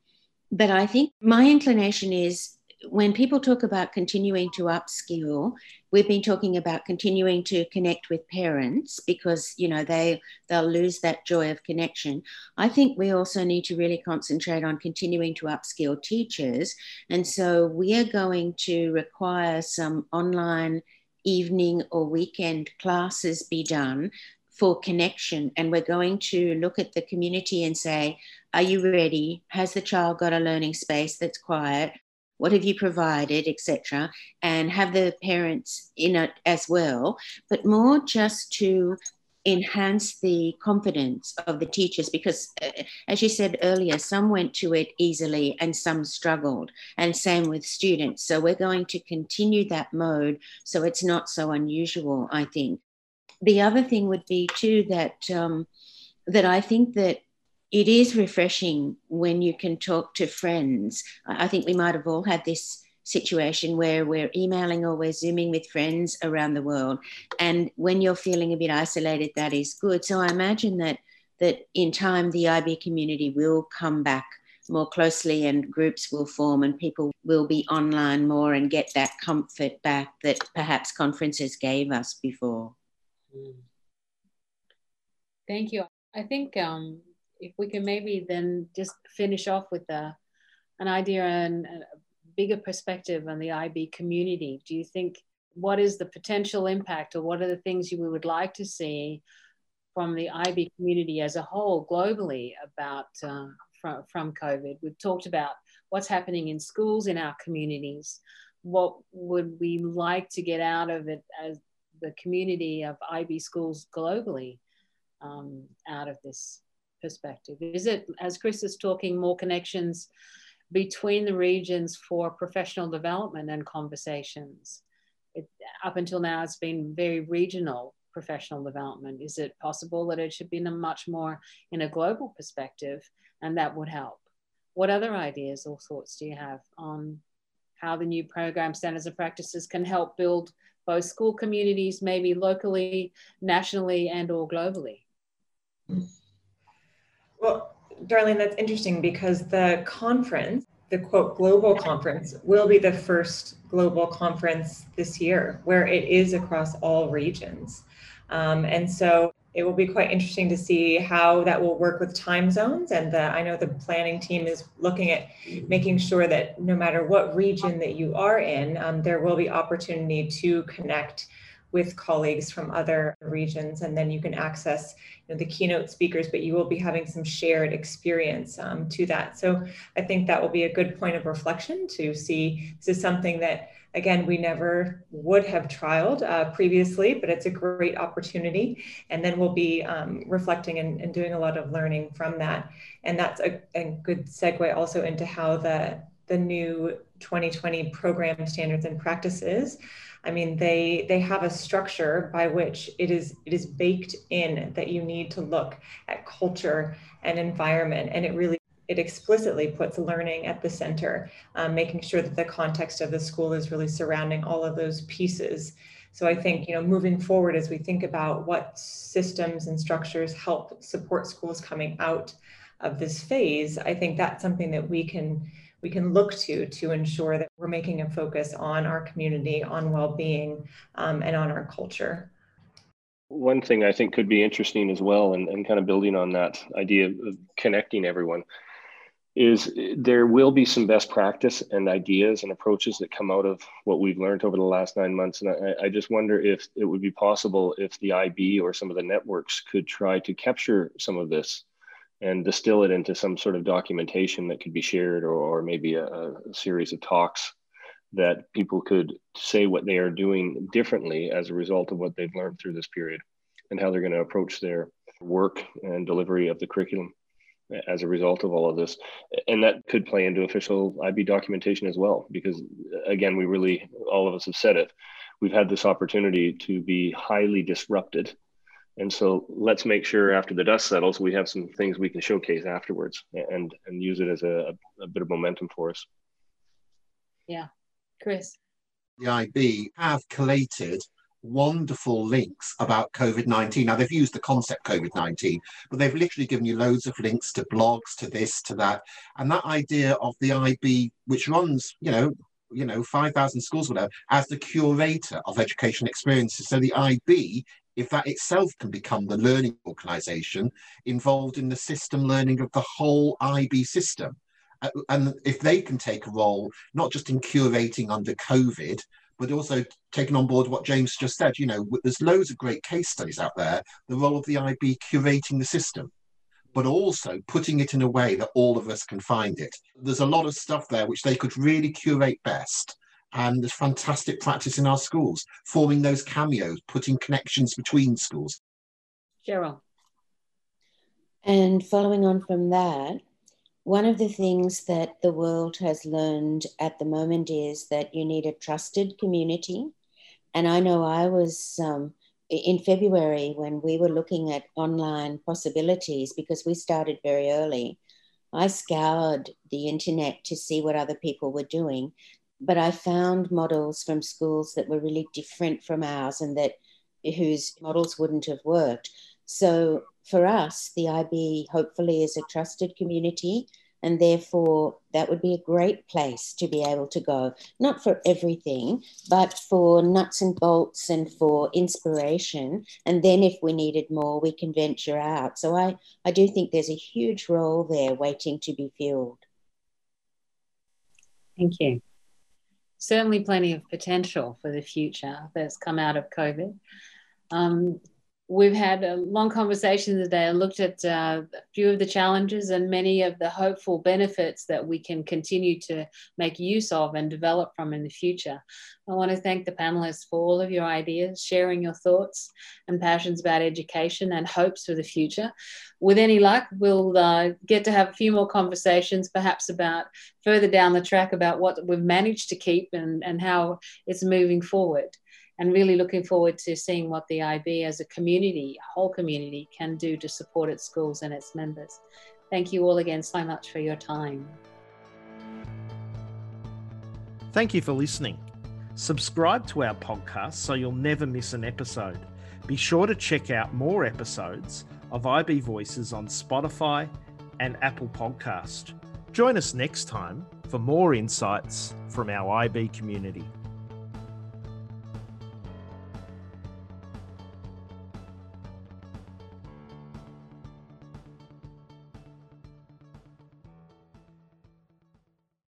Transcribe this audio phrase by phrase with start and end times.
[0.51, 2.57] that i think my inclination is
[2.89, 5.53] when people talk about continuing to upskill,
[5.91, 10.99] we've been talking about continuing to connect with parents because you know they they'll lose
[10.99, 12.21] that joy of connection.
[12.57, 16.75] I think we also need to really concentrate on continuing to upskill teachers,
[17.09, 20.81] and so we are going to require some online
[21.23, 24.11] evening or weekend classes be done
[24.51, 25.51] for connection.
[25.57, 28.19] And we're going to look at the community and say
[28.53, 29.43] are you ready?
[29.49, 31.91] Has the child got a learning space that's quiet
[32.37, 37.17] what have you provided etc and have the parents in it as well
[37.49, 38.97] but more just to
[39.45, 42.71] enhance the confidence of the teachers because uh,
[43.07, 47.63] as you said earlier some went to it easily and some struggled and same with
[47.63, 48.23] students.
[48.23, 52.79] So we're going to continue that mode so it's not so unusual i think.
[53.41, 55.67] The other thing would be too that um,
[56.25, 57.19] that i think that
[57.75, 61.03] it is refreshing when you can talk to friends.
[61.27, 65.51] I think we might have all had this situation where we're emailing or we're zooming
[65.51, 66.99] with friends around the world.
[67.37, 70.05] And when you're feeling a bit isolated that is good.
[70.05, 70.99] So i imagine that
[71.41, 74.25] that in time the ib community will come back
[74.69, 79.11] more closely and groups will form and people will be online more and get that
[79.21, 82.73] comfort back that perhaps conferences gave us before.
[85.45, 85.83] Thank you.
[86.15, 87.01] I think um,
[87.45, 90.15] if we can maybe then just finish off with a,
[90.79, 91.97] an idea and a
[92.35, 94.61] bigger perspective on the IB community.
[94.67, 95.17] Do you think
[95.53, 99.21] what is the potential impact or what are the things you would like to see
[99.93, 103.47] from the IB community as a whole globally about uh,
[103.79, 104.79] from, from COVID?
[104.81, 105.51] We've talked about
[105.89, 108.19] what's happening in schools in our communities.
[108.63, 111.59] What would we like to get out of it as
[112.01, 114.57] the community of IB schools globally
[115.21, 116.61] um, out of this
[117.05, 117.57] perspective?
[117.61, 120.09] Is it, as Chris is talking, more connections
[120.71, 124.81] between the regions for professional development and conversations?
[125.35, 125.47] It,
[125.83, 129.21] up until now, it's been very regional professional development.
[129.21, 131.39] Is it possible that it should be in a much more
[131.71, 132.99] in a global perspective,
[133.43, 134.19] and that would help?
[134.73, 137.19] What other ideas or thoughts do you have on
[137.79, 140.53] how the new program standards and practices can help build
[140.87, 145.01] both school communities, maybe locally, nationally, and or globally?
[145.87, 146.05] Hmm.
[147.45, 147.75] Well,
[148.07, 154.07] Darlene, that's interesting because the conference, the quote global conference, will be the first global
[154.07, 157.83] conference this year where it is across all regions.
[158.31, 162.15] Um, and so it will be quite interesting to see how that will work with
[162.15, 162.91] time zones.
[162.91, 165.27] And the, I know the planning team is looking at
[165.67, 169.51] making sure that no matter what region that you are in, um, there will be
[169.51, 171.27] opportunity to connect
[171.75, 174.95] with colleagues from other regions and then you can access
[175.27, 179.05] you know, the keynote speakers but you will be having some shared experience um, to
[179.05, 179.37] that.
[179.37, 179.49] So
[179.97, 182.45] i think that will be a good point of reflection to see
[182.77, 183.57] this is something that
[183.93, 188.67] again we never would have trialed uh, previously but it's a great opportunity.
[189.09, 192.71] And then we'll be um, reflecting and, and, doing a lot of learning from that.
[193.03, 195.79] And that's a, a good segue also into how the
[196.27, 199.77] the new 2020 program standards and practices.
[200.23, 204.71] I mean they they have a structure by which it is it is baked in
[204.75, 208.11] that you need to look at culture and environment.
[208.13, 212.45] And it really it explicitly puts learning at the center um, making sure that the
[212.45, 215.73] context of the school is really surrounding all of those pieces.
[216.11, 220.33] So i think you know moving forward as we think about what systems and structures
[220.33, 222.33] help support schools coming out
[222.79, 225.29] of this phase i think that's something that we can
[225.85, 229.91] we can look to to ensure that we're making a focus on our community, on
[229.91, 232.31] well-being, um, and on our culture.
[233.27, 236.31] One thing I think could be interesting as well, and, and kind of building on
[236.31, 238.45] that idea of connecting everyone,
[239.35, 243.61] is there will be some best practice and ideas and approaches that come out of
[243.83, 245.43] what we've learned over the last nine months.
[245.43, 248.89] And I, I, just wonder if it would be possible if the IB or some
[248.89, 251.63] of the networks could try to capture some of this
[252.25, 255.93] and distill it into some sort of documentation that could be shared or, or maybe
[255.93, 257.53] a, a, series of talks
[258.13, 262.33] that people could say what they are doing differently as a result of what they've
[262.35, 263.21] learned through this period
[263.69, 264.89] and how they're going to approach their
[265.21, 267.13] work and delivery of the curriculum
[267.87, 268.97] as a result of all of this.
[269.47, 272.59] And that could play into official ib documentation as well because
[273.05, 274.91] again we really all of us have said it.
[275.41, 278.35] We've had this opportunity to be highly disrupted
[278.97, 282.21] and so let's make sure after the dust settles, we have some things we can
[282.21, 286.05] showcase afterwards and, and use it as a, a bit of momentum for us.
[287.47, 287.67] Yeah.
[288.21, 288.57] Chris.
[289.19, 291.01] The IB have collated
[291.41, 293.85] wonderful links about COVID 19.
[293.85, 297.51] Now, they've used the concept COVID 19, but they've literally given you loads of links
[297.53, 299.01] to blogs, to this, to that.
[299.37, 302.33] And that idea of the IB, which runs, you know,
[302.71, 306.67] you know, 5,000 schools, whatever, as the curator of education experiences.
[306.67, 307.63] So the IB
[307.95, 310.71] if that itself can become the learning organization
[311.05, 314.35] involved in the system learning of the whole IB system.
[314.81, 318.99] Uh, and if they can take a role, not just in curating under COVID,
[319.37, 322.83] but also taking on board what James just said, you know, there's loads of great
[322.83, 326.11] case studies out there, the role of the IB curating the system,
[326.73, 329.75] but also putting it in a way that all of us can find it.
[330.01, 332.95] There's a lot of stuff there which they could really curate best
[333.33, 338.61] and there's fantastic practice in our schools, forming those cameos, putting connections between schools.
[339.47, 339.81] Cheryl.
[341.43, 343.19] And following on from that,
[343.83, 348.25] one of the things that the world has learned at the moment is that you
[348.25, 349.91] need a trusted community.
[350.55, 352.13] And I know I was um,
[352.49, 357.99] in February when we were looking at online possibilities because we started very early.
[358.51, 362.13] I scoured the internet to see what other people were doing
[362.61, 366.73] but I found models from schools that were really different from ours and that
[367.35, 369.09] whose models wouldn't have worked.
[369.45, 373.67] So for us, the IB hopefully is a trusted community,
[374.01, 378.21] and therefore that would be a great place to be able to go, not for
[378.25, 382.85] everything, but for nuts and bolts and for inspiration.
[383.05, 385.57] And then if we needed more, we can venture out.
[385.57, 389.39] So I, I do think there's a huge role there waiting to be filled.
[391.57, 392.01] Thank you
[393.07, 396.73] certainly plenty of potential for the future that's come out of COVID.
[397.51, 397.99] Um,
[398.47, 402.69] we've had a long conversation today and looked at uh, a few of the challenges
[402.69, 406.05] and many of the hopeful benefits that we can continue to
[406.37, 408.61] make use of and develop from in the future.
[409.09, 412.51] I want to thank the panelists for all of your ideas, sharing your thoughts
[412.87, 415.51] and passions about education and hopes for the future.
[415.99, 420.05] With any luck, we'll uh, get to have a few more conversations, perhaps about
[420.43, 424.61] further down the track about what we've managed to keep and, and how it's moving
[424.61, 425.09] forward
[425.59, 429.69] and really looking forward to seeing what the IB as a community, a whole community,
[429.75, 431.99] can do to support its schools and its members.
[432.49, 434.47] Thank you all again so much for your time.
[437.53, 438.37] Thank you for listening.
[438.95, 442.19] Subscribe to our podcast so you'll never miss an episode.
[442.67, 447.07] Be sure to check out more episodes of IB Voices on Spotify
[447.59, 448.93] and Apple Podcast.
[449.31, 453.43] Join us next time for more insights from our IB community.